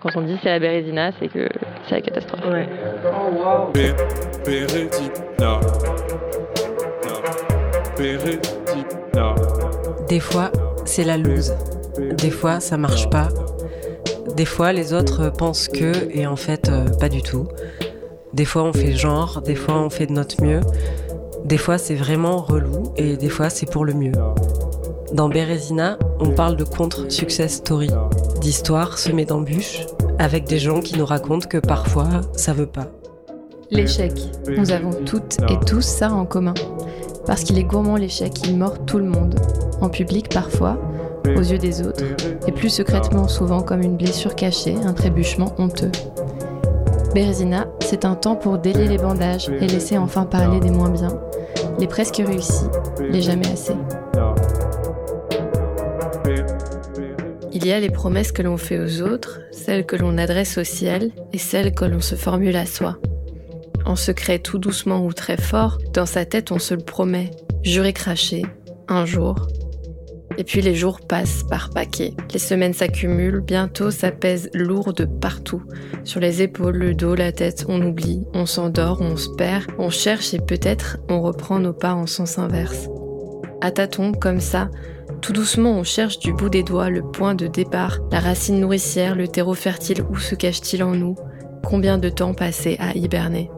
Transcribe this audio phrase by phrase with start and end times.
[0.00, 1.48] Quand on dit c'est la Bérésina, c'est que
[1.88, 2.44] c'est la catastrophe.
[2.46, 2.68] Ouais.
[10.08, 10.52] Des fois,
[10.84, 11.52] c'est la loose.
[12.16, 13.26] Des fois, ça marche pas.
[14.36, 17.48] Des fois, les autres pensent que, et en fait, euh, pas du tout.
[18.32, 20.60] Des fois, on fait genre, des fois, on fait de notre mieux.
[21.44, 24.12] Des fois, c'est vraiment relou, et des fois, c'est pour le mieux.
[25.12, 27.90] Dans Bérésina, on parle de contre-success story,
[28.38, 29.86] d'histoires semées d'embûches,
[30.18, 32.88] avec des gens qui nous racontent que parfois, ça veut pas.
[33.70, 34.12] L'échec.
[34.56, 36.54] Nous avons toutes et tous ça en commun.
[37.26, 39.38] Parce qu'il est gourmand l'échec, il mord tout le monde.
[39.80, 40.78] En public parfois,
[41.36, 42.04] aux yeux des autres,
[42.46, 45.92] et plus secrètement souvent comme une blessure cachée, un trébuchement honteux.
[47.14, 51.20] Bérésina, c'est un temps pour délier les bandages et laisser enfin parler des moins bien,
[51.78, 52.66] les presque réussis,
[53.00, 53.74] les jamais assez.
[57.68, 61.10] Y a les promesses que l'on fait aux autres, celles que l'on adresse au ciel
[61.34, 62.96] et celles que l'on se formule à soi.
[63.84, 67.30] En secret tout doucement ou très fort, dans sa tête on se le promet,
[67.62, 68.46] juré craché,
[68.88, 69.48] un jour.
[70.38, 75.04] Et puis les jours passent par paquets, les semaines s'accumulent, bientôt ça pèse lourd de
[75.04, 75.62] partout.
[76.04, 79.90] Sur les épaules, le dos, la tête, on oublie, on s'endort, on se perd, on
[79.90, 82.88] cherche et peut-être on reprend nos pas en sens inverse.
[83.60, 84.70] À tâtons, comme ça,
[85.18, 89.14] tout doucement, on cherche du bout des doigts le point de départ, la racine nourricière,
[89.14, 91.16] le terreau fertile, où se cache-t-il en nous?
[91.64, 93.50] Combien de temps passé à hiberner?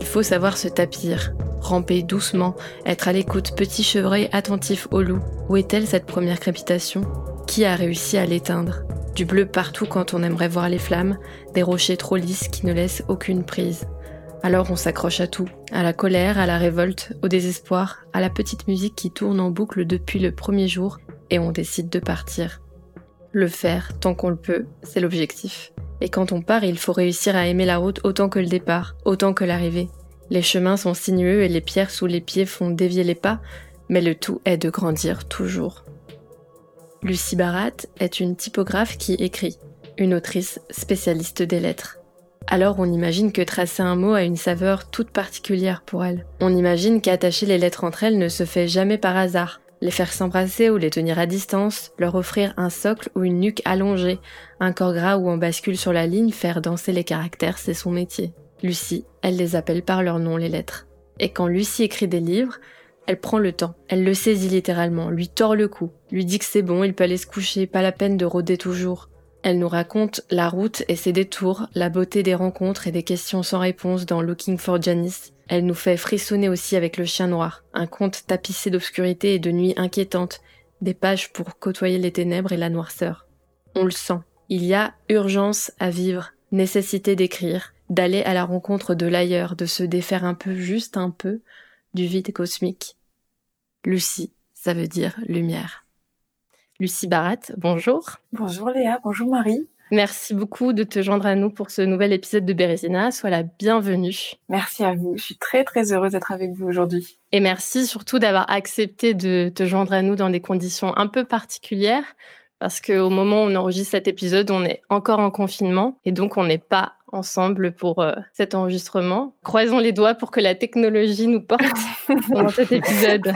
[0.00, 5.20] Il faut savoir se tapir, ramper doucement, être à l'écoute, petit chevreuil attentif au loup.
[5.48, 7.02] Où est-elle cette première crépitation?
[7.46, 8.82] Qui a réussi à l'éteindre?
[9.14, 11.18] Du bleu partout quand on aimerait voir les flammes,
[11.54, 13.86] des rochers trop lisses qui ne laissent aucune prise.
[14.42, 18.30] Alors on s'accroche à tout, à la colère, à la révolte, au désespoir, à la
[18.30, 20.98] petite musique qui tourne en boucle depuis le premier jour,
[21.30, 22.60] et on décide de partir.
[23.32, 25.72] Le faire, tant qu'on le peut, c'est l'objectif.
[26.00, 28.96] Et quand on part, il faut réussir à aimer la route autant que le départ,
[29.04, 29.88] autant que l'arrivée.
[30.30, 33.40] Les chemins sont sinueux et les pierres sous les pieds font dévier les pas,
[33.88, 35.84] mais le tout est de grandir toujours.
[37.02, 39.58] Lucie Barat est une typographe qui écrit,
[39.98, 41.98] une autrice spécialiste des lettres.
[42.48, 46.26] Alors on imagine que tracer un mot a une saveur toute particulière pour elle.
[46.40, 49.60] On imagine qu'attacher les lettres entre elles ne se fait jamais par hasard.
[49.82, 53.62] Les faire s'embrasser ou les tenir à distance, leur offrir un socle ou une nuque
[53.64, 54.20] allongée,
[54.60, 57.90] un corps gras où on bascule sur la ligne, faire danser les caractères, c'est son
[57.90, 58.32] métier.
[58.62, 60.86] Lucie, elle les appelle par leur nom les lettres.
[61.18, 62.58] Et quand Lucie écrit des livres,
[63.06, 66.44] elle prend le temps, elle le saisit littéralement, lui tord le cou, lui dit que
[66.44, 69.08] c'est bon, il peut aller se coucher, pas la peine de rôder toujours.
[69.46, 73.44] Elle nous raconte la route et ses détours, la beauté des rencontres et des questions
[73.44, 75.34] sans réponse dans Looking for Janice.
[75.46, 79.52] Elle nous fait frissonner aussi avec le chien noir, un conte tapissé d'obscurité et de
[79.52, 80.40] nuits inquiétantes,
[80.80, 83.28] des pages pour côtoyer les ténèbres et la noirceur.
[83.76, 84.18] On le sent.
[84.48, 89.66] Il y a urgence à vivre, nécessité d'écrire, d'aller à la rencontre de l'ailleurs, de
[89.66, 91.40] se défaire un peu, juste un peu,
[91.94, 92.96] du vide cosmique.
[93.84, 95.85] Lucie, ça veut dire lumière.
[96.78, 98.02] Lucie Barat, bonjour.
[98.32, 99.66] Bonjour Léa, bonjour Marie.
[99.92, 103.12] Merci beaucoup de te joindre à nous pour ce nouvel épisode de Bérésina.
[103.12, 104.34] Sois la bienvenue.
[104.48, 105.16] Merci à vous.
[105.16, 107.18] Je suis très très heureuse d'être avec vous aujourd'hui.
[107.32, 111.24] Et merci surtout d'avoir accepté de te joindre à nous dans des conditions un peu
[111.24, 112.04] particulières
[112.58, 116.36] parce qu'au moment où on enregistre cet épisode, on est encore en confinement et donc
[116.36, 119.34] on n'est pas ensemble pour euh, cet enregistrement.
[119.42, 121.62] Croisons les doigts pour que la technologie nous porte
[122.30, 123.32] dans cet épisode.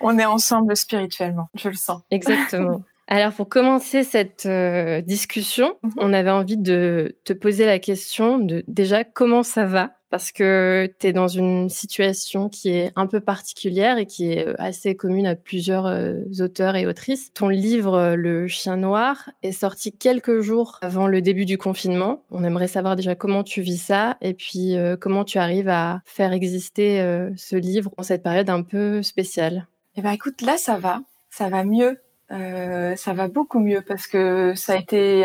[0.00, 2.02] On est ensemble spirituellement, je le sens.
[2.10, 2.82] Exactement.
[3.08, 5.92] Alors pour commencer cette euh, discussion, mhm.
[5.96, 9.92] on avait envie de te poser la question de déjà comment ça va?
[10.10, 14.46] Parce que tu es dans une situation qui est un peu particulière et qui est
[14.46, 17.32] euh, assez commune à plusieurs euh, auteurs et autrices.
[17.34, 22.24] Ton livre euh, Le chien noir est sorti quelques jours avant le début du confinement.
[22.30, 26.32] On aimerait savoir déjà comment tu vis ça et puis comment tu arrives à faire
[26.32, 27.00] exister
[27.36, 29.66] ce livre en cette période un peu spéciale.
[29.96, 31.98] Eh ben écoute, là ça va, ça va mieux.
[32.30, 35.22] Ça va beaucoup mieux parce que ça a été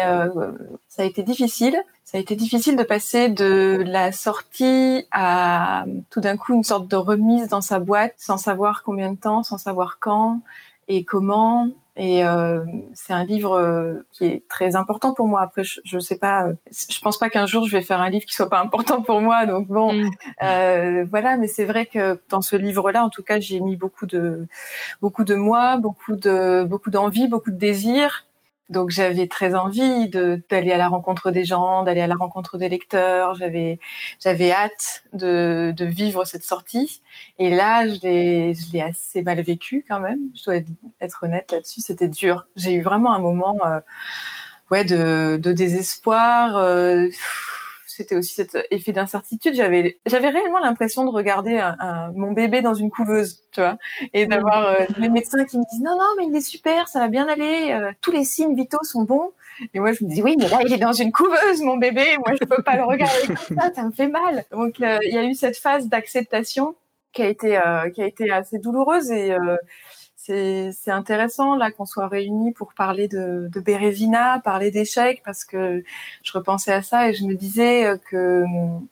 [0.88, 1.76] ça a été difficile
[2.14, 6.88] ça a été difficile de passer de la sortie à tout d'un coup une sorte
[6.88, 10.42] de remise dans sa boîte sans savoir combien de temps, sans savoir quand
[10.88, 11.70] et comment.
[11.96, 15.42] Et euh, c'est un livre euh, qui est très important pour moi.
[15.42, 16.54] Après, je, je sais pas, euh,
[16.90, 19.22] je pense pas qu'un jour je vais faire un livre qui soit pas important pour
[19.22, 19.46] moi.
[19.46, 20.12] Donc bon, mm.
[20.42, 21.38] euh, voilà.
[21.38, 24.48] Mais c'est vrai que dans ce livre-là, en tout cas, j'ai mis beaucoup de
[25.02, 28.26] beaucoup de moi, beaucoup de beaucoup d'envie, beaucoup de désir.
[28.70, 32.70] Donc j'avais très envie d'aller à la rencontre des gens, d'aller à la rencontre des
[32.70, 33.36] lecteurs.
[33.36, 33.80] J'avais
[34.20, 37.02] j'avais hâte de, de vivre cette sortie.
[37.40, 38.00] Et là, je
[38.72, 40.20] l'ai assez mal vécu quand même.
[40.36, 40.56] Je dois
[41.02, 41.82] être, honnête là-dessus.
[41.82, 42.48] C'était dur.
[42.56, 43.58] J'ai eu vraiment un moment.
[43.66, 43.80] Euh,
[44.72, 46.58] ouais, de, de désespoir.
[46.58, 47.10] Euh,
[47.96, 49.54] c'était aussi cet effet d'incertitude.
[49.56, 53.78] J'avais, j'avais réellement l'impression de regarder un, mon bébé dans une couveuse, tu vois,
[54.14, 57.00] et d'avoir euh, les médecins qui me disent non, non, mais il est super, ça
[57.00, 59.32] va bien aller, euh, tous les signes vitaux sont bons.
[59.74, 62.18] Et moi, je me dis oui, mais là, il est dans une couveuse, mon bébé.
[62.26, 64.46] Moi, je peux pas le regarder comme ça, ça me fait mal.
[64.52, 66.76] Donc, il y a eu cette phase d'acceptation
[67.12, 67.60] qui a été,
[67.94, 69.38] qui a été assez douloureuse et
[70.26, 75.84] c'est intéressant là qu'on soit réunis pour parler de, de parler d'échecs, parce que
[76.24, 78.46] je repensais à ça et je me disais euh, que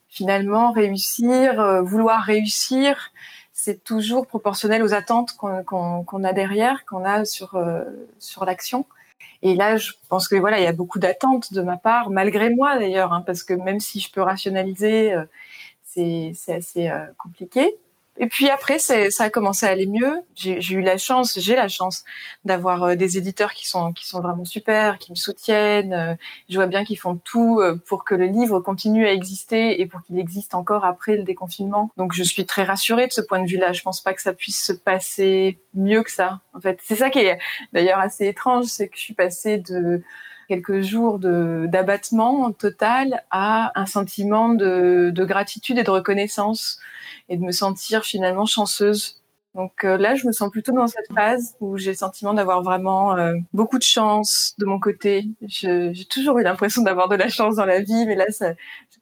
[0.10, 3.12] finalement réussir, euh, vouloir réussir,
[3.54, 7.84] c'est toujours proportionnel aux attentes qu'on a derrière, qu'on a sur euh,
[8.20, 8.86] sur l'action.
[9.42, 12.50] Et là, je pense que voilà, il y a beaucoup d'attentes de ma part, malgré
[12.50, 15.16] moi d'ailleurs, hein, parce que même si je peux rationaliser,
[15.84, 17.78] c'est assez compliqué.
[18.22, 20.22] Et puis après, ça a commencé à aller mieux.
[20.36, 22.04] J'ai eu la chance, j'ai la chance
[22.46, 25.94] d'avoir euh, des éditeurs qui sont vraiment super, qui me soutiennent.
[25.94, 26.14] Euh,
[26.48, 29.88] je vois bien qu'ils font tout euh, pour que le livre continue à exister et
[29.88, 31.90] pour qu'il existe encore après le déconfinement.
[31.98, 33.74] Donc je suis très rassurée de ce point de vue-là.
[33.74, 36.42] Je pense pas que ça puisse se passer mieux que ça.
[36.54, 37.40] En fait, c'est ça qui est
[37.74, 40.04] d'ailleurs assez étrange, c'est que je suis passée de
[40.52, 46.78] quelques jours d'abattement total à un sentiment de, de gratitude et de reconnaissance
[47.30, 49.22] et de me sentir finalement chanceuse.
[49.56, 52.64] Donc euh, là, je me sens plutôt dans cette phase où j'ai le sentiment d'avoir
[52.64, 55.26] vraiment euh, beaucoup de chance de mon côté.
[55.48, 58.54] J'ai toujours eu l'impression d'avoir de la chance dans la vie, mais là, ça,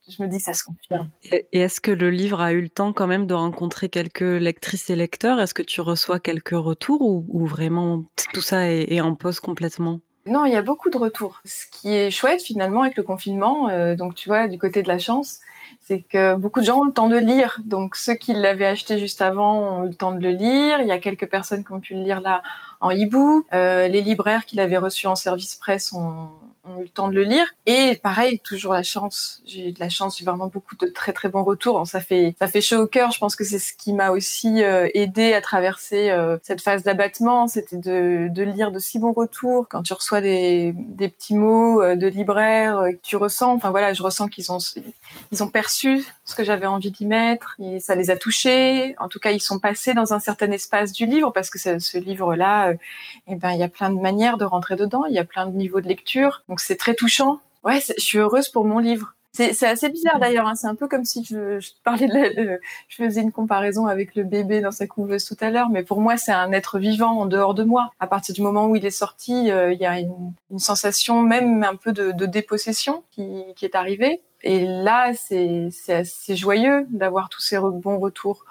[0.07, 1.10] je me dis que ça se confirme.
[1.31, 4.92] Et, est-ce que le livre a eu le temps quand même de rencontrer quelques lectrices
[4.92, 5.40] et lecteurs?
[5.40, 10.00] Est-ce que tu reçois quelques retours ou, vraiment tout ça est, est en pause complètement?
[10.30, 11.42] Non, il y a beaucoup de retours.
[11.46, 14.88] Ce qui est chouette finalement avec le confinement, euh, donc tu vois, du côté de
[14.88, 15.40] la chance,
[15.81, 17.60] c'est que beaucoup de gens ont le temps de lire.
[17.66, 20.81] Donc ceux qui l'avaient acheté juste avant ont eu le temps de le lire.
[20.81, 22.44] Il y a quelques personnes qui ont pu le lire là
[22.80, 23.46] en hibou.
[23.54, 26.30] Euh, les libraires qui l'avaient reçu en service presse ont,
[26.66, 27.46] ont eu le temps de le lire.
[27.66, 29.42] Et pareil, toujours la chance.
[29.46, 31.86] J'ai eu de la chance, j'ai vraiment beaucoup de très très bons retours.
[31.88, 33.12] Ça fait ça fait chaud au cœur.
[33.12, 36.84] Je pense que c'est ce qui m'a aussi euh, aidé à traverser euh, cette phase
[36.84, 37.48] d'abattement.
[37.48, 39.68] C'était de, de lire de si bons retours.
[39.70, 43.94] Quand tu reçois des, des petits mots euh, de libraires que tu ressens, enfin voilà,
[43.94, 44.60] je ressens qu'ils ont
[45.32, 47.56] ils ont perçu ce que j'avais envie d'y mettre.
[47.60, 48.96] Et ça les a touchés.
[49.00, 51.80] En tout cas, ils sont passés dans un certain espace du livre parce que ce,
[51.80, 52.74] ce livre-là,
[53.28, 55.06] eh ben il y a plein de manières de rentrer dedans.
[55.06, 56.44] Il y a plein de niveaux de lecture.
[56.50, 57.40] Donc c'est très touchant.
[57.63, 59.13] Ouais, je suis heureuse pour mon livre.
[59.31, 60.48] C'est assez bizarre d'ailleurs.
[60.48, 60.56] Hein.
[60.56, 64.60] C'est un peu comme si je, parlais de, je faisais une comparaison avec le bébé
[64.60, 67.54] dans sa couveuse tout à l'heure, mais pour moi c'est un être vivant en dehors
[67.54, 67.92] de moi.
[68.00, 71.63] À partir du moment où il est sorti, euh, il y a une, sensation même
[71.63, 74.22] un peu de, de dépossession qui, qui, est arrivée.
[74.42, 78.46] Et là, c'est assez joyeux d'avoir tous ces bons retours.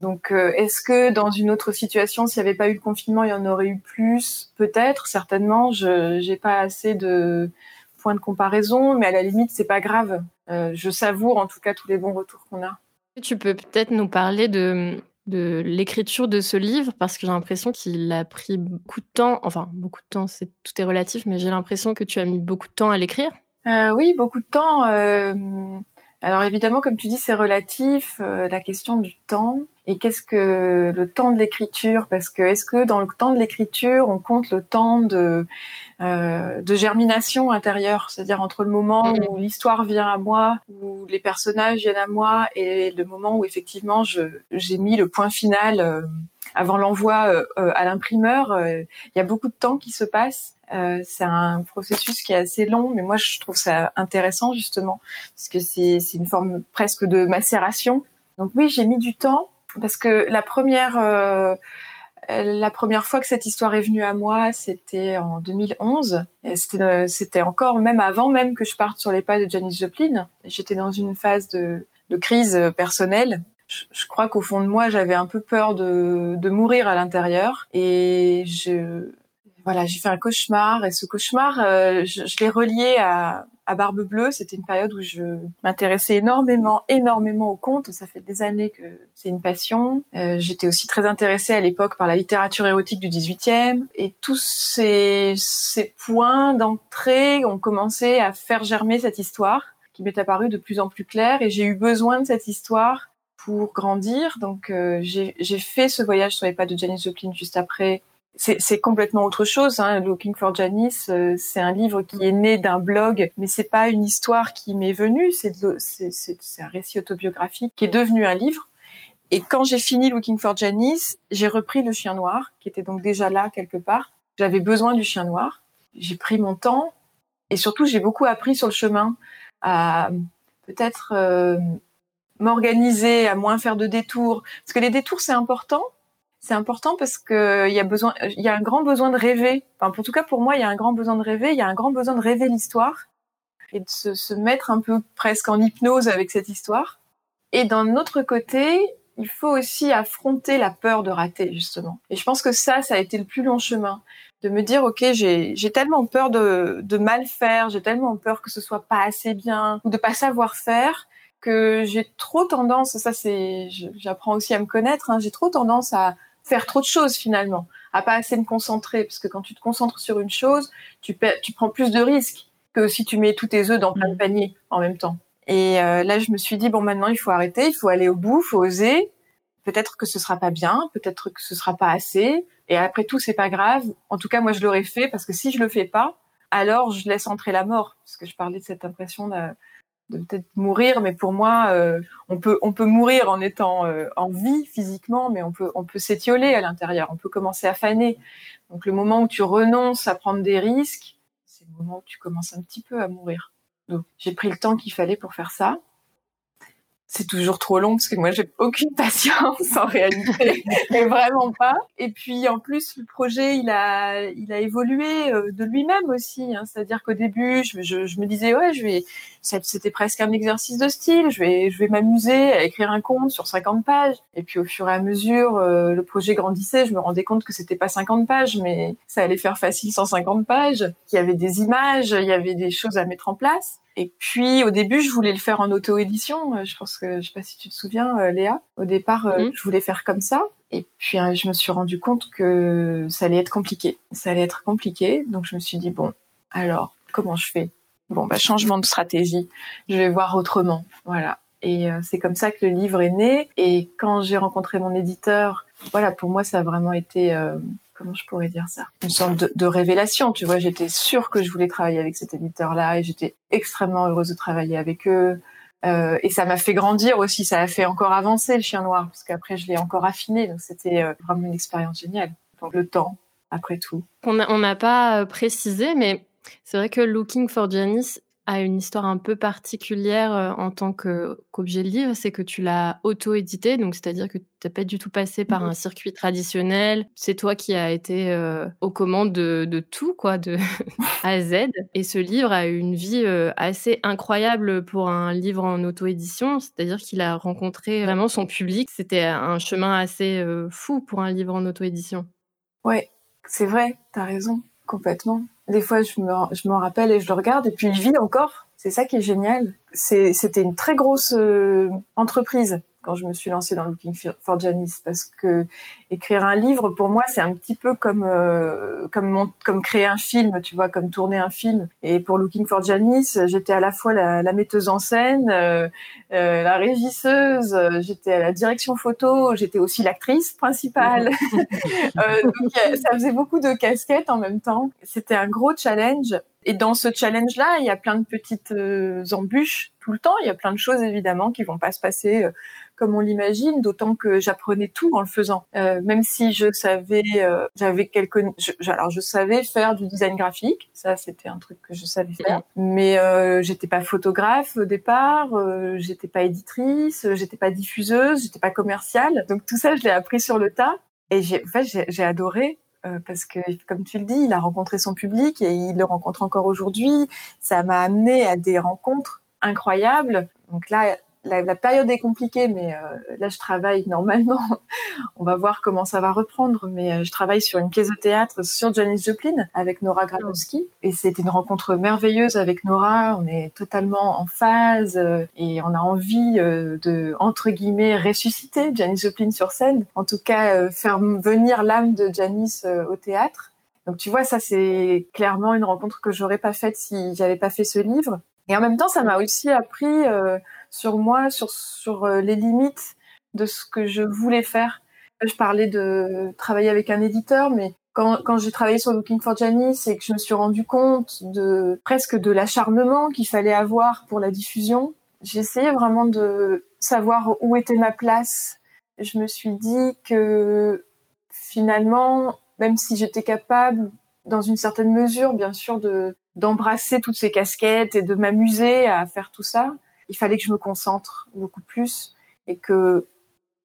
[0.00, 3.22] Donc, euh, est-ce que dans une autre situation, s'il n'y avait pas eu le confinement,
[3.24, 4.52] il y en aurait eu plus?
[4.56, 5.72] Peut-être, certainement.
[5.72, 7.50] Je n'ai pas assez de
[7.98, 10.22] points de comparaison, mais à la limite, c'est pas grave.
[10.50, 12.78] Euh, je savoure en tout cas tous les bons retours qu'on a.
[13.22, 17.70] Tu peux peut-être nous parler de, de l'écriture de ce livre parce que j'ai l'impression
[17.70, 19.40] qu'il a pris beaucoup de temps.
[19.42, 22.38] Enfin, beaucoup de temps, c'est tout est relatif, mais j'ai l'impression que tu as mis
[22.38, 23.30] beaucoup de temps à l'écrire.
[23.66, 24.84] Euh, oui, beaucoup de temps.
[26.22, 29.60] Alors évidemment, comme tu dis, c'est relatif, euh, la question du temps.
[29.86, 32.06] Et qu'est-ce que le temps de l'écriture?
[32.08, 35.46] Parce que est-ce que dans le temps de l'écriture, on compte le temps de,
[36.02, 41.18] euh, de germination intérieure, c'est-à-dire entre le moment où l'histoire vient à moi, où les
[41.18, 46.02] personnages viennent à moi, et le moment où effectivement j'ai mis le point final euh,
[46.54, 50.56] avant l'envoi euh, euh, à l'imprimeur, il y a beaucoup de temps qui se passe.
[50.72, 55.00] Euh, c'est un processus qui est assez long, mais moi je trouve ça intéressant justement
[55.34, 58.04] parce que c'est une forme presque de macération.
[58.38, 61.54] Donc oui, j'ai mis du temps parce que la première euh,
[62.28, 66.24] la première fois que cette histoire est venue à moi, c'était en 2011.
[66.54, 70.28] C'était encore même avant même que je parte sur les pas de Janis Joplin.
[70.44, 73.42] J'étais dans une phase de, de crise personnelle.
[73.92, 77.68] Je, crois qu'au fond de moi, j'avais un peu peur de, de mourir à l'intérieur
[77.72, 79.12] et je,
[79.64, 83.74] voilà, j'ai fait un cauchemar et ce cauchemar, euh, je, je l'ai relié à, à
[83.76, 84.30] Barbe Bleue.
[84.32, 85.22] C'était une période où je
[85.62, 87.90] m'intéressais énormément, énormément aux contes.
[87.92, 88.82] Ça fait des années que
[89.14, 90.02] c'est une passion.
[90.16, 94.40] Euh, J'étais aussi très intéressée à l'époque par la littérature érotique du 18e et tous
[94.40, 99.62] ces, ces points d'entrée ont commencé à faire germer cette histoire
[99.92, 103.09] qui m'est apparue de plus en plus claire et j'ai eu besoin de cette histoire
[103.44, 104.36] pour grandir.
[104.40, 108.02] Donc euh, j'ai fait ce voyage sur les pas de Janis Joplin juste après
[108.36, 109.80] c'est complètement autre chose.
[109.80, 110.00] Hein.
[110.00, 113.88] Looking for Janice, euh, c'est un livre qui est né d'un blog, mais c'est pas
[113.88, 115.30] une histoire qui m'est venue.
[115.32, 115.52] C'est
[116.58, 118.68] un récit autobiographique qui est devenu un livre.
[119.30, 123.02] Et quand j'ai fini Looking for Janice, j'ai repris le chien noir, qui était donc
[123.02, 124.12] déjà là quelque part.
[124.38, 125.62] J'avais besoin du chien noir.
[125.94, 126.94] J'ai pris mon temps
[127.50, 129.16] Et surtout, j'ai beaucoup appris sur le chemin
[129.60, 130.10] à
[130.66, 131.58] peut-être euh,
[132.40, 134.42] m'organiser, à moins faire de détours.
[134.64, 135.82] Parce que les détours, c'est important.
[136.40, 137.86] C'est important parce que il y a
[138.36, 139.62] y a un grand besoin de rêver.
[139.78, 141.50] Enfin, en tout cas, pour moi, il y a un grand besoin de rêver.
[141.50, 143.06] Il y a un grand besoin de rêver l'histoire
[143.72, 146.98] et de se, se mettre un peu presque en hypnose avec cette histoire.
[147.52, 148.80] Et d'un autre côté,
[149.16, 152.00] il faut aussi affronter la peur de rater, justement.
[152.08, 154.02] Et je pense que ça, ça a été le plus long chemin.
[154.42, 158.50] De me dire, OK, j'ai tellement peur de, de mal faire, j'ai tellement peur que
[158.50, 161.08] ce soit pas assez bien, ou de pas savoir faire,
[161.40, 165.92] que j'ai trop tendance, ça c'est, j'apprends aussi à me connaître, hein, j'ai trop tendance
[165.92, 169.54] à faire trop de choses finalement, à pas assez me concentrer, parce que quand tu
[169.54, 170.70] te concentres sur une chose,
[171.00, 174.08] tu, tu prends plus de risques que si tu mets tous tes œufs dans plein
[174.08, 174.18] de mmh.
[174.18, 175.16] paniers en même temps.
[175.46, 178.08] Et euh, là, je me suis dit bon, maintenant il faut arrêter, il faut aller
[178.08, 179.10] au bout, il faut oser.
[179.64, 182.46] Peut-être que ce sera pas bien, peut-être que ce sera pas assez.
[182.68, 183.82] Et après tout, c'est pas grave.
[184.08, 186.16] En tout cas, moi, je l'aurais fait parce que si je le fais pas,
[186.50, 187.96] alors je laisse entrer la mort.
[188.04, 189.36] Parce que je parlais de cette impression de,
[190.10, 194.08] de peut-être mourir, mais pour moi, euh, on peut on peut mourir en étant euh,
[194.16, 197.74] en vie physiquement, mais on peut on peut s'étioler à l'intérieur, on peut commencer à
[197.74, 198.18] faner.
[198.70, 202.18] Donc le moment où tu renonces à prendre des risques, c'est le moment où tu
[202.18, 203.52] commences un petit peu à mourir.
[203.88, 205.78] Donc j'ai pris le temps qu'il fallait pour faire ça
[207.12, 210.62] c'est toujours trop long parce que moi j'ai aucune patience en réalité
[210.94, 211.74] et vraiment pas.
[211.98, 216.54] Et puis en plus le projet il a il a évolué euh, de lui-même aussi
[216.54, 216.62] hein.
[216.66, 219.04] c'est-à-dire qu'au début je, je, je, me disais ouais je vais
[219.42, 221.30] c'était presque un exercice de style.
[221.30, 224.16] Je vais je vais m'amuser à écrire un conte sur 50 pages.
[224.34, 226.86] Et puis au fur et à mesure euh, le projet grandissait.
[226.86, 230.46] Je me rendais compte que c'était pas 50 pages mais ça allait faire facile 150
[230.46, 233.80] pages qu'il y avait des images il y avait des choses à mettre en place
[233.96, 236.56] et puis au début, je voulais le faire en auto-édition.
[236.56, 238.60] Euh, je pense que je sais pas si tu te souviens, euh, Léa.
[238.76, 239.50] Au départ, euh, mhm.
[239.54, 240.44] je voulais faire comme ça.
[240.72, 243.98] Et puis je me suis rendu compte que ça allait être compliqué.
[244.12, 245.24] Ça allait être compliqué.
[245.28, 246.12] Donc je me suis dit bon,
[246.52, 247.70] alors comment je fais?
[248.08, 249.48] Bon, bah changement de stratégie.
[249.88, 250.84] Je vais voir autrement.
[251.04, 251.40] Voilà.
[251.62, 253.50] Et c'est comme ça que le livre est né.
[253.56, 257.36] Et quand j'ai rencontré mon éditeur, voilà, pour moi, ça a vraiment été
[258.00, 258.86] comment je pourrais dire ça?
[259.02, 260.58] Une sorte de, révélation, tu vois.
[260.58, 264.78] J'étais sûre que je voulais travailler avec cet éditeur-là et j'étais extrêmement heureuse de travailler
[264.78, 265.38] avec eux.
[265.84, 269.06] Euh, et ça m'a fait grandir aussi, ça a fait encore avancer le chien noir,
[269.06, 272.32] parce qu'après je l'ai encore affiné, donc c'était euh, vraiment une expérience géniale.
[272.60, 273.16] Donc le temps,
[273.50, 274.04] après tout.
[274.24, 276.26] On n'a pas euh, précisé, mais
[276.64, 280.92] c'est vrai que Looking for Janice a une histoire un peu particulière euh, en tant
[280.92, 284.98] qu'objet de livre, c'est que tu l'as auto-édité, donc c'est-à-dire que tu n'as pas du
[284.98, 287.06] tout passé par un circuit traditionnel.
[287.14, 290.56] C'est toi qui as été euh, aux commandes de, tout, quoi, de
[291.22, 291.70] A à Z.
[291.94, 296.60] Et ce livre a eu une vie euh, assez incroyable pour un livre en auto-édition,
[296.60, 298.88] c'est-à-dire qu'il a rencontré vraiment son public.
[298.90, 302.26] C'était un chemin assez fou pour un livre en auto-édition.
[302.84, 303.10] Ouais,
[303.46, 305.42] c'est vrai, tu as raison, complètement.
[305.68, 306.20] Des fois, je
[306.68, 308.66] m'en rappelle et je le regarde, et puis il vit encore.
[308.76, 309.74] C'est ça qui est génial.
[309.92, 315.00] C'était une très grosse euh, entreprise quand je me suis lancée dans Looking for Janice
[315.04, 315.66] parce que
[316.10, 320.16] écrire un livre pour moi c'est un petit peu comme euh, comme comme créer un
[320.16, 321.88] film tu vois comme tourner un film.
[322.02, 325.88] Et pour Looking for Janice j'étais à la fois la, la metteuse en scène euh,
[326.32, 331.30] euh la régisseuse j'étais à la direction photo j'étais aussi l'actrice principale.
[332.18, 334.90] Euh, donc ça faisait beaucoup de casquettes en même temps.
[335.02, 336.34] C'était un gros challenge.
[336.64, 340.34] Et dans ce challenge-là, il y a plein de petites euh, embûches tout le temps.
[340.42, 342.50] Il y a plein de choses évidemment qui vont pas se passer euh,
[343.00, 345.64] comme on l'imagine, d'autant que j'apprenais tout en le faisant.
[345.74, 347.22] Euh, même si je savais,
[347.74, 348.44] j'avais quelques,
[348.86, 352.62] alors je savais faire du design graphique, ça c'était un truc que je savais faire.
[352.76, 353.18] Mais
[353.62, 355.48] j'étais pas photographe au départ,
[355.96, 359.46] j'étais pas éditrice, j'étais pas diffuseuse, j'étais pas commerciale.
[359.48, 360.96] Donc tout ça, je l'ai appris sur le tas.
[361.30, 364.60] Et j'ai, en fait, j'ai adoré euh, parce que, comme tu le dis, il a
[364.60, 367.28] rencontré son public et il le rencontre encore aujourd'hui.
[367.60, 370.48] Ça m'a amené à des rencontres incroyables.
[370.70, 374.60] Donc là, la, la, période est compliquée, mais euh, là, je travaille normalement.
[375.36, 378.20] On va voir comment ça va reprendre, mais euh, je travaille sur une pièce de
[378.20, 380.86] théâtre sur Janis Joplin avec Nora Grabowski.
[381.02, 383.38] Et c'était une rencontre merveilleuse avec Nora.
[383.40, 389.16] On est totalement en phase euh, et on a envie de, entre guillemets, ressusciter Janis
[389.16, 390.04] Joplin sur scène.
[390.14, 393.72] En tout cas, faire venir l'âme de Janis au théâtre.
[394.06, 397.70] Donc tu vois, ça c'est clairement une rencontre que j'aurais pas faite si j'avais pas
[397.70, 398.40] fait ce livre.
[398.68, 400.24] Et en même temps, ça m'a aussi appris
[400.90, 403.14] sur moi, sur, sur euh, les limites
[403.54, 405.00] de ce que je voulais faire.
[405.42, 409.56] Je parlais de travailler avec un éditeur, mais quand, quand j'ai travaillé sur Looking for
[409.56, 414.26] Janice et que je me suis rendu compte de presque de l'acharnement qu'il fallait avoir
[414.28, 415.14] pour la diffusion,
[415.54, 418.78] essayé vraiment de savoir où était ma place.
[419.18, 421.06] Je me suis dit que
[421.50, 424.10] finalement, même si j'étais capable,
[424.44, 429.24] dans une certaine mesure, bien sûr, de d'embrasser toutes ces casquettes et de m'amuser à
[429.24, 429.94] faire tout ça,
[430.30, 432.34] il fallait que je me concentre beaucoup plus
[432.66, 433.26] et que